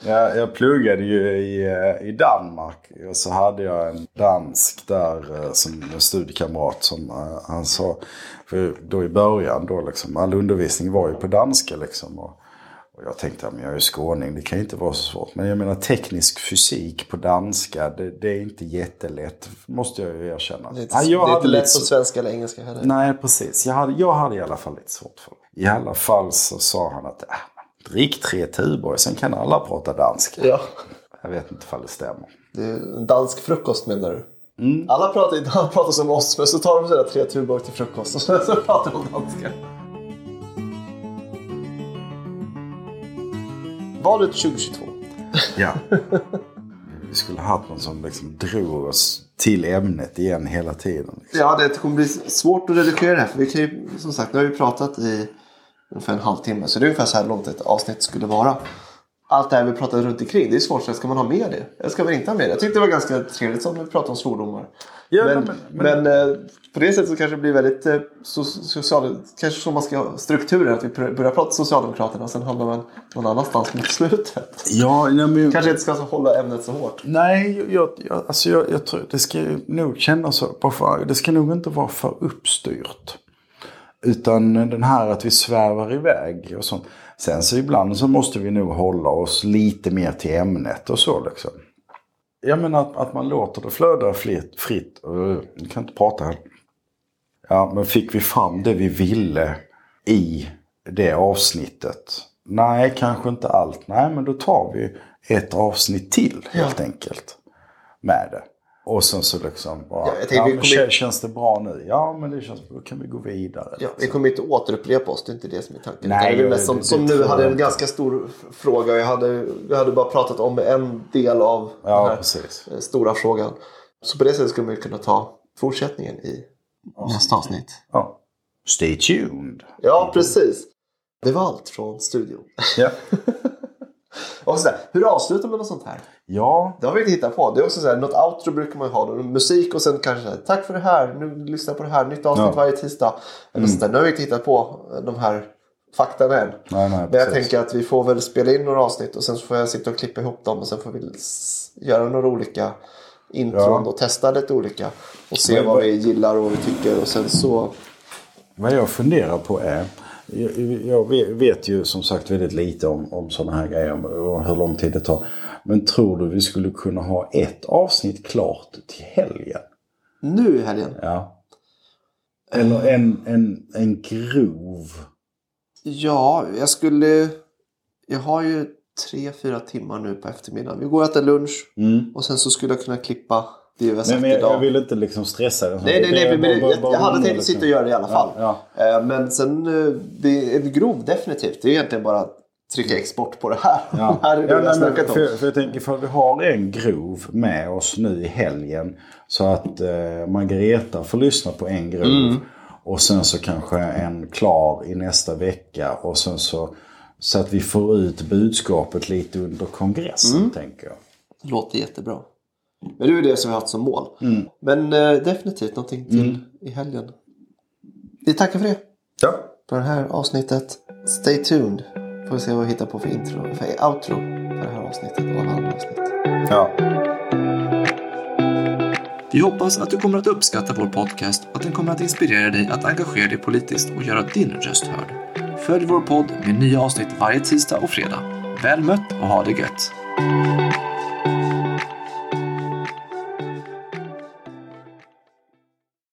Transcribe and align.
Jag, 0.00 0.36
jag 0.36 0.54
pluggade 0.54 1.02
ju 1.02 1.38
i, 1.38 1.66
eh, 1.66 2.08
i 2.08 2.12
Danmark 2.12 2.90
och 3.08 3.16
så 3.16 3.30
hade 3.30 3.62
jag 3.62 3.88
en 3.88 4.06
dansk 4.14 4.88
där 4.88 5.44
eh, 5.44 5.52
som 5.52 5.84
en 5.94 6.00
studiekamrat 6.00 6.84
som 6.84 7.10
eh, 7.10 7.42
han 7.48 7.64
sa, 7.64 7.96
för 8.46 8.74
då 8.82 9.04
i 9.04 9.08
början 9.08 9.66
då 9.66 9.80
liksom, 9.80 10.16
all 10.16 10.34
undervisning 10.34 10.92
var 10.92 11.08
ju 11.08 11.14
på 11.14 11.26
danska 11.26 11.76
liksom. 11.76 12.18
Och, 12.18 12.40
och 12.96 13.04
jag 13.04 13.18
tänkte, 13.18 13.50
men 13.50 13.62
jag 13.62 13.74
är 13.74 13.78
skåning, 13.78 14.34
det 14.34 14.42
kan 14.42 14.58
ju 14.58 14.64
inte 14.64 14.76
vara 14.76 14.92
så 14.92 15.02
svårt. 15.02 15.34
Men 15.34 15.46
jag 15.46 15.58
menar 15.58 15.74
teknisk 15.74 16.40
fysik 16.40 17.08
på 17.08 17.16
danska, 17.16 17.90
det, 17.90 18.10
det 18.20 18.28
är 18.28 18.40
inte 18.40 18.64
jättelätt, 18.64 19.48
måste 19.66 20.02
jag 20.02 20.16
ju 20.16 20.28
erkänna. 20.28 20.72
Det 20.72 20.80
är 20.80 20.82
inte, 20.82 20.96
Ja, 20.96 21.26
det 21.26 21.32
är 21.32 21.36
inte 21.36 21.48
lätt 21.48 21.62
på 21.62 21.68
svenska 21.68 22.20
eller 22.20 22.30
engelska 22.30 22.64
heller. 22.64 22.80
Nej, 22.84 23.14
precis. 23.14 23.66
Jag 23.66 23.74
hade, 23.74 23.92
jag 23.92 24.12
hade 24.12 24.36
i 24.36 24.40
alla 24.40 24.56
fall 24.56 24.74
lite 24.74 24.90
svårt 24.90 25.20
för 25.20 25.30
det. 25.30 25.62
I 25.62 25.66
alla 25.66 25.94
fall 25.94 26.32
så 26.32 26.58
sa 26.58 26.90
han 26.92 27.06
att 27.06 27.22
äh, 27.22 27.28
drick 27.90 28.22
tre 28.22 28.46
Tuborg, 28.46 28.98
sen 28.98 29.14
kan 29.14 29.34
alla 29.34 29.60
prata 29.60 29.92
danska. 29.92 30.46
Ja. 30.46 30.60
Jag 31.22 31.30
vet 31.30 31.52
inte 31.52 31.64
ifall 31.64 31.82
det 31.82 31.88
stämmer. 31.88 32.28
Det 32.52 32.62
är 32.62 32.74
en 32.74 33.06
dansk 33.06 33.38
frukost 33.38 33.86
menar 33.86 34.10
du? 34.10 34.26
Mm. 34.64 34.90
Alla 34.90 35.08
pratar, 35.08 35.36
alla 35.58 35.68
pratar 35.68 35.92
som 35.92 36.10
oss, 36.10 36.38
men 36.38 36.46
så 36.46 36.58
tar 36.58 36.82
de 36.82 36.88
sina 36.88 37.02
tre 37.02 37.24
Tuborg 37.24 37.64
till 37.64 37.72
frukost 37.72 38.14
och 38.14 38.22
så, 38.22 38.38
så 38.38 38.56
pratar 38.56 38.92
de 38.92 39.06
danska. 39.12 39.73
Valet 44.04 44.32
2022. 44.32 44.84
Ja. 45.56 45.72
Vi 47.08 47.14
skulle 47.14 47.40
ha 47.40 47.48
haft 47.48 47.68
någon 47.68 47.80
som 47.80 48.04
liksom 48.04 48.36
drog 48.36 48.84
oss 48.84 49.22
till 49.38 49.64
ämnet 49.64 50.18
igen 50.18 50.46
hela 50.46 50.74
tiden. 50.74 51.20
Liksom. 51.22 51.40
Ja, 51.40 51.56
det 51.56 51.78
kommer 51.78 51.96
bli 51.96 52.08
svårt 52.08 52.70
att 52.70 52.76
redigera 52.76 53.14
det 53.14 53.20
här. 53.20 53.28
För 53.28 53.38
vi 53.38 53.46
kan 53.50 53.60
ju, 53.60 53.88
som 53.98 54.12
sagt, 54.12 54.32
nu 54.32 54.38
har 54.38 54.46
vi 54.46 54.56
pratat 54.56 54.98
i 54.98 55.28
ungefär 55.90 56.12
en 56.12 56.18
halvtimme. 56.18 56.68
Så 56.68 56.78
det 56.78 56.84
är 56.84 56.88
ungefär 56.88 57.04
så 57.04 57.16
här 57.16 57.26
långt 57.26 57.46
ett 57.46 57.60
avsnitt 57.60 58.02
skulle 58.02 58.26
vara. 58.26 58.56
Allt 59.28 59.50
det 59.50 59.56
här 59.56 59.64
vi 59.64 59.72
pratade 59.72 60.02
runt 60.02 60.20
omkring, 60.20 60.50
det 60.50 60.56
är 60.56 60.60
svårt. 60.60 60.82
Så 60.82 60.92
ska 60.92 61.08
man 61.08 61.16
ha 61.16 61.24
med 61.28 61.46
det? 61.50 61.80
Eller 61.80 61.90
ska 61.90 62.04
man 62.04 62.12
inte 62.12 62.30
ha 62.30 62.38
med 62.38 62.46
det? 62.46 62.50
Jag 62.50 62.60
tyckte 62.60 62.76
det 62.76 62.80
var 62.80 62.88
ganska 62.88 63.20
trevligt 63.20 63.62
som 63.62 63.74
vi 63.78 63.86
pratade 63.86 64.10
om 64.10 64.16
svordomar. 64.16 64.66
Ja, 65.08 65.24
men 65.24 65.50
men- 65.70 66.02
men, 66.02 66.30
eh, 66.30 66.36
på 66.74 66.80
det 66.80 66.92
sättet 66.92 67.10
så 67.10 67.16
kanske 67.16 67.36
det 67.36 67.42
blir 67.42 67.52
väldigt 67.52 67.86
eh, 67.86 67.96
so 68.22 68.44
social, 68.44 69.16
kanske 69.40 69.60
så 69.60 69.70
man 69.70 69.82
ska 69.82 69.98
ha 69.98 70.16
strukturen. 70.18 70.74
Att 70.74 70.84
vi 70.84 70.88
börjar 70.88 71.30
prata 71.30 71.50
Socialdemokraterna 71.50 72.24
och 72.24 72.30
sen 72.30 72.42
hamnar 72.42 72.66
man 72.66 72.82
någon 73.14 73.26
annanstans 73.26 73.74
mot 73.74 73.86
slutet. 73.86 74.64
Ja, 74.70 75.08
nej, 75.12 75.26
men... 75.26 75.52
Kanske 75.52 75.70
inte 75.70 75.82
ska 75.82 75.92
hålla 75.92 76.40
ämnet 76.40 76.64
så 76.64 76.72
hårt. 76.72 77.00
Nej, 77.04 77.66
jag, 77.70 77.88
jag, 78.08 78.24
alltså 78.26 78.50
jag, 78.50 78.70
jag 78.70 78.86
tror 78.86 79.06
det 79.10 79.18
ska 79.18 79.38
nog 79.66 79.98
kännas 79.98 80.36
så. 80.36 80.70
för- 80.70 81.04
Det 81.04 81.14
ska 81.14 81.32
nog 81.32 81.52
inte 81.52 81.70
vara 81.70 81.88
för 81.88 82.14
uppstyrt. 82.20 83.18
Utan 84.06 84.54
den 84.54 84.82
här 84.82 85.08
att 85.08 85.24
vi 85.24 85.30
svävar 85.30 85.94
iväg 85.94 86.54
och 86.58 86.64
sånt. 86.64 86.84
Sen 87.18 87.42
så 87.42 87.56
ibland 87.56 87.96
så 87.96 88.08
måste 88.08 88.38
vi 88.38 88.50
nog 88.50 88.68
hålla 88.68 89.08
oss 89.08 89.44
lite 89.44 89.90
mer 89.90 90.12
till 90.12 90.34
ämnet 90.34 90.90
och 90.90 90.98
så 90.98 91.24
liksom. 91.24 91.50
Jag 92.40 92.58
menar 92.58 92.80
att, 92.80 92.96
att 92.96 93.14
man 93.14 93.28
låter 93.28 93.62
det 93.62 93.70
flöda 93.70 94.12
fritt. 94.12 94.60
fritt. 94.60 95.00
Uh, 95.06 95.38
Jag 95.54 95.70
kan 95.70 95.82
inte 95.82 95.94
prata 95.94 96.24
här. 96.24 96.36
Ja, 97.48 97.72
men 97.74 97.86
fick 97.86 98.14
vi 98.14 98.20
fram 98.20 98.62
det 98.62 98.74
vi 98.74 98.88
ville 98.88 99.56
i 100.06 100.48
det 100.90 101.12
avsnittet? 101.12 102.20
Nej, 102.44 102.94
kanske 102.96 103.28
inte 103.28 103.48
allt. 103.48 103.88
Nej, 103.88 104.10
men 104.14 104.24
då 104.24 104.32
tar 104.32 104.72
vi 104.74 104.96
ett 105.34 105.54
avsnitt 105.54 106.12
till 106.12 106.48
helt 106.50 106.80
enkelt. 106.80 107.38
Med 108.00 108.28
det. 108.32 108.42
Och 108.86 109.04
sen 109.04 109.22
så 109.22 109.38
liksom 109.38 109.88
bara, 109.88 110.06
Ja, 110.06 110.12
ja, 110.14 110.18
jag 110.20 110.28
tänker 110.28 110.44
vi 110.44 110.54
men 110.54 110.62
kommer- 110.62 110.86
kä- 110.86 110.90
känns 110.90 111.20
det 111.20 111.28
bra 111.28 111.60
nu? 111.64 111.84
Ja, 111.88 112.16
men 112.20 112.30
det 112.30 112.40
känns 112.40 112.60
Då 112.68 112.80
kan 112.80 113.00
vi 113.00 113.06
gå 113.06 113.18
vidare. 113.18 113.76
Ja, 113.80 113.88
vi 113.98 114.06
kommer 114.06 114.28
inte 114.28 114.42
återupprepa 114.42 115.10
oss, 115.12 115.24
det 115.24 115.32
är 115.32 115.34
inte 115.34 115.48
det 115.48 115.62
som 115.62 115.76
är 115.76 115.80
tanken. 115.80 116.08
Nej, 116.10 116.36
det 116.36 116.48
det- 116.48 116.58
som, 116.58 116.76
det 116.76 116.82
som 116.84 117.06
tror 117.06 117.16
nu 117.16 117.22
jag 117.22 117.28
hade 117.28 117.46
en 117.48 117.56
ganska 117.56 117.86
stor 117.86 118.28
fråga. 118.52 118.96
Jag 118.96 119.06
hade, 119.06 119.46
jag 119.68 119.76
hade 119.76 119.92
bara 119.92 120.10
pratat 120.10 120.40
om 120.40 120.58
en 120.58 121.02
del 121.12 121.42
av 121.42 121.70
Ja, 121.82 122.00
den 122.00 122.08
här 122.08 122.16
precis. 122.16 122.68
eh, 122.72 122.78
stora 122.78 123.14
frågan. 123.14 123.52
Så 124.02 124.18
på 124.18 124.24
det 124.24 124.32
sättet 124.32 124.50
skulle 124.50 124.66
man 124.66 124.76
kunna 124.76 124.98
ta 124.98 125.38
fortsättningen 125.58 126.14
i 126.14 126.44
nästa 127.14 127.36
avsnitt. 127.36 127.70
Ja. 127.92 128.20
Stay 128.68 128.96
tuned. 128.98 129.62
Ja, 129.82 130.10
precis. 130.14 130.64
Det 131.22 131.32
var 131.32 131.42
allt 131.42 131.68
från 131.68 132.00
studion. 132.00 132.44
Ja. 132.76 132.90
Och 134.44 134.58
sådär, 134.58 134.76
hur 134.92 135.04
avslutar 135.06 135.48
man 135.48 135.58
något 135.58 135.66
sånt 135.66 135.82
här? 135.86 136.00
ja, 136.26 136.76
Det 136.80 136.86
har 136.86 136.94
vi 136.94 137.00
inte 137.00 137.12
hittat 137.12 137.36
på. 137.36 137.50
Det 137.54 137.60
är 137.60 137.64
också 137.64 137.80
så 137.80 137.86
här, 137.88 137.96
något 137.96 138.12
outro 138.14 138.52
brukar 138.52 138.78
man 138.78 138.90
ha. 138.90 139.06
Då, 139.06 139.12
musik 139.14 139.74
och 139.74 139.82
sen 139.82 139.98
kanske 139.98 140.24
så 140.24 140.30
här, 140.30 140.36
tack 140.46 140.64
för 140.64 140.74
det 140.74 140.80
här. 140.80 141.14
Nu 141.14 141.44
lyssna 141.44 141.74
på 141.74 141.82
det 141.82 141.88
här. 141.88 142.04
Nytt 142.04 142.26
avsnitt 142.26 142.46
Ja. 142.46 142.52
varje 142.56 142.72
tisdag. 142.72 143.14
Eller 143.54 143.66
sånt 143.66 143.80
där. 143.80 143.88
Nu 143.88 143.94
har 143.96 144.02
vi 144.04 144.10
inte 144.10 144.22
hittat 144.22 144.44
på 144.44 144.80
de 145.04 145.14
här 145.18 145.46
fakta 145.96 146.24
än. 146.24 146.30
Nej, 146.30 146.54
nej, 146.70 146.88
Men 146.90 146.98
jag 147.00 147.10
precis. 147.10 147.32
tänker 147.32 147.58
att 147.66 147.74
vi 147.74 147.82
får 147.82 148.04
väl 148.04 148.22
spela 148.22 148.52
in 148.52 148.64
några 148.64 148.82
avsnitt 148.82 149.16
och 149.16 149.24
sen 149.24 149.36
får 149.36 149.56
jag 149.56 149.68
sitta 149.68 149.90
och 149.90 149.98
klippa 149.98 150.20
ihop 150.20 150.44
dem 150.44 150.58
och 150.58 150.66
sen 150.68 150.78
får 150.78 150.90
vi 150.90 151.12
göra 151.86 152.04
några 152.08 152.28
olika 152.28 152.70
intron 153.32 153.62
Ja. 153.84 153.90
och 153.90 153.96
testa 153.96 154.30
lite 154.30 154.52
olika. 154.52 154.86
Och 155.30 155.38
se 155.38 155.54
Men 155.54 155.64
vad 155.66 155.74
vad- 155.74 155.82
vi 155.84 155.90
gillar 155.96 156.36
och 156.36 156.42
vad 156.42 156.50
vi 156.52 156.56
tycker 156.56 157.00
och 157.00 157.08
sen 157.08 157.28
så... 157.28 157.68
Vad 158.56 158.72
jag 158.72 158.88
funderar 158.88 159.38
på 159.38 159.60
är. 159.60 159.84
Jag, 160.26 161.08
vet- 161.34 161.68
ju 161.68 161.84
som 161.84 162.02
sagt 162.02 162.30
väldigt 162.30 162.52
lite 162.52 162.86
om, 162.86 163.12
om 163.12 163.30
sådana 163.30 163.56
här 163.56 163.68
grejer 163.68 164.04
och 164.04 164.44
hur 164.44 164.56
lång 164.56 164.76
tid 164.76 164.92
det 164.92 165.00
tar. 165.00 165.26
Men 165.64 165.84
tror 165.84 166.18
du 166.18 166.28
vi 166.28 166.40
skulle 166.40 166.70
kunna 166.70 167.00
ha 167.00 167.30
ett 167.32 167.64
avsnitt 167.64 168.26
klart 168.26 168.72
till 168.86 169.04
helgen? 169.04 169.60
Nu 170.20 170.58
i 170.58 170.62
helgen. 170.62 170.94
Ja. 171.02 171.44
Eller 172.52 172.88
en, 172.88 173.20
en, 173.26 173.66
en 173.74 174.02
grov. 174.02 174.86
Ja, 175.82 176.46
jag 176.58 176.68
skulle... 176.68 177.28
Jag 178.06 178.18
har 178.18 178.42
ju 178.42 178.66
tre, 179.10 179.32
fyra 179.32 179.60
timmar 179.60 180.00
nu 180.00 180.14
på 180.14 180.28
eftermiddagen. 180.28 180.80
Vi 180.80 180.86
går 180.86 180.98
och 181.02 181.10
äter 181.10 181.22
lunch 181.22 181.72
och 182.14 182.24
sen 182.24 182.38
så 182.38 182.50
skulle 182.50 182.74
jag 182.74 182.84
kunna 182.84 182.96
klippa 182.96 183.48
det 183.78 183.90
vi 183.90 183.96
har 183.96 184.02
sagt 184.04 184.18
Mm. 184.18 184.22
Men, 184.22 184.30
men 184.30 184.38
idag. 184.38 184.52
jag 184.52 184.58
vill 184.60 184.76
inte 184.76 184.94
liksom 184.94 185.24
stressa 185.24 185.70
den. 185.70 185.80
Nej, 185.84 186.00
nej, 186.00 186.10
nej. 186.12 186.38
Men, 186.38 186.60
jag, 186.60 186.78
jag 186.82 186.98
hade 186.98 187.16
tänkt 187.16 187.30
att 187.30 187.36
liksom. 187.36 187.54
sitta 187.54 187.60
och 187.60 187.70
göra 187.70 187.82
det 187.82 187.90
i 187.90 187.92
alla 187.92 188.08
fall. 188.08 188.28
Ja, 188.38 188.58
Eh, 188.76 189.02
Men 189.04 189.30
sen, 189.30 189.66
eh, 189.66 189.92
det 190.20 190.54
är 190.54 190.60
grov 190.60 191.04
definitivt. 191.04 191.62
Det 191.62 191.68
är 191.68 191.72
egentligen 191.72 192.04
bara 192.04 192.20
att 192.20 192.36
trycka 192.74 192.96
export 192.98 193.40
på 193.40 193.50
det 193.50 193.58
här. 193.60 193.80
Ja. 193.98 194.18
Här 194.22 194.36
är 194.36 194.42
det 194.42 194.48
ja, 194.48 194.56
har 194.56 194.62
nej, 194.62 194.92
men 194.96 195.06
för, 195.06 195.36
för 195.36 195.46
jag 195.46 195.54
tänker 195.54 195.80
för 195.80 195.96
vi 195.96 196.06
har 196.06 196.42
en 196.42 196.70
grov 196.70 197.24
med 197.28 197.70
oss 197.70 197.98
nu 197.98 198.22
i 198.22 198.26
helgen. 198.26 198.96
Så 199.28 199.46
att 199.46 199.80
eh, 199.80 200.26
Margareta 200.28 201.04
får 201.04 201.18
lyssna 201.18 201.52
på 201.52 201.68
en 201.68 201.90
grov. 201.90 202.04
Mm. 202.04 202.36
Och 202.84 203.00
sen 203.00 203.24
så 203.24 203.38
kanske 203.38 203.78
en 203.78 204.26
klar 204.26 204.84
i 204.86 204.94
nästa 204.94 205.34
vecka. 205.34 205.92
Och 205.92 206.18
sen 206.18 206.38
så, 206.38 206.74
så 207.18 207.38
att 207.38 207.52
vi 207.52 207.60
får 207.60 207.96
ut 207.96 208.22
budskapet 208.22 209.08
lite 209.08 209.38
under 209.38 209.66
kongressen 209.66 210.50
tänker 210.50 210.86
jag. 210.86 210.96
Låter 211.50 211.78
jättebra. 211.78 212.18
Men 212.98 213.06
det 213.08 213.12
är 213.12 213.16
ju 213.16 213.22
det 213.22 213.36
som 213.36 213.48
vi 213.50 213.52
har 213.52 213.60
haft 213.60 213.70
som 213.70 213.80
mål. 213.80 214.08
Men 214.62 214.92
eh, 214.92 215.12
definitivt 215.12 215.76
någonting 215.76 216.04
till 216.10 216.38
i 216.60 216.70
helgen. 216.70 217.04
Vi 218.26 218.34
tackar 218.34 218.58
för 218.58 218.66
det. 218.66 218.76
Ja. 219.22 219.34
På 219.68 219.74
det 219.76 219.82
här 219.82 220.04
avsnittet. 220.04 220.78
Stay 221.06 221.36
tuned. 221.36 221.82
Får 222.28 222.34
vi 222.34 222.40
se 222.40 222.52
vad 222.52 222.64
vi 222.64 222.70
hittar 222.70 222.86
på 222.86 222.98
för 222.98 223.08
intro, 223.08 223.54
för 223.54 223.86
outro 223.88 224.14
på 224.14 224.64
det 224.66 224.70
här 224.72 224.82
avsnittet 224.82 225.18
och 225.18 225.40
alla 225.40 225.50
andra 225.50 225.72
avsnitt. 225.72 225.98
ja. 226.50 226.70
Vi 229.32 229.40
hoppas 229.40 229.78
att 229.78 229.90
du 229.90 229.96
kommer 229.96 230.18
att 230.18 230.26
uppskatta 230.26 230.74
vår 230.78 230.86
podcast 230.86 231.48
och 231.50 231.56
att 231.56 231.62
den 231.62 231.72
kommer 231.72 231.92
att 231.92 232.00
inspirera 232.00 232.50
dig 232.50 232.68
att 232.72 232.84
engagera 232.84 233.28
dig 233.28 233.38
politiskt 233.38 233.90
och 233.96 234.02
göra 234.02 234.22
din 234.22 234.50
röst 234.50 234.86
hörd. 234.86 235.14
Följ 235.58 235.86
vår 235.86 236.00
podd 236.00 236.26
med 236.46 236.60
nya 236.60 236.80
avsnitt 236.80 237.08
varje 237.20 237.40
tisdag 237.40 237.78
och 237.78 237.90
fredag. 237.90 238.20
Väl 238.62 238.80
mött 238.80 239.12
och 239.12 239.28
ha 239.28 239.44
det 239.44 239.50
gött! 239.50 239.92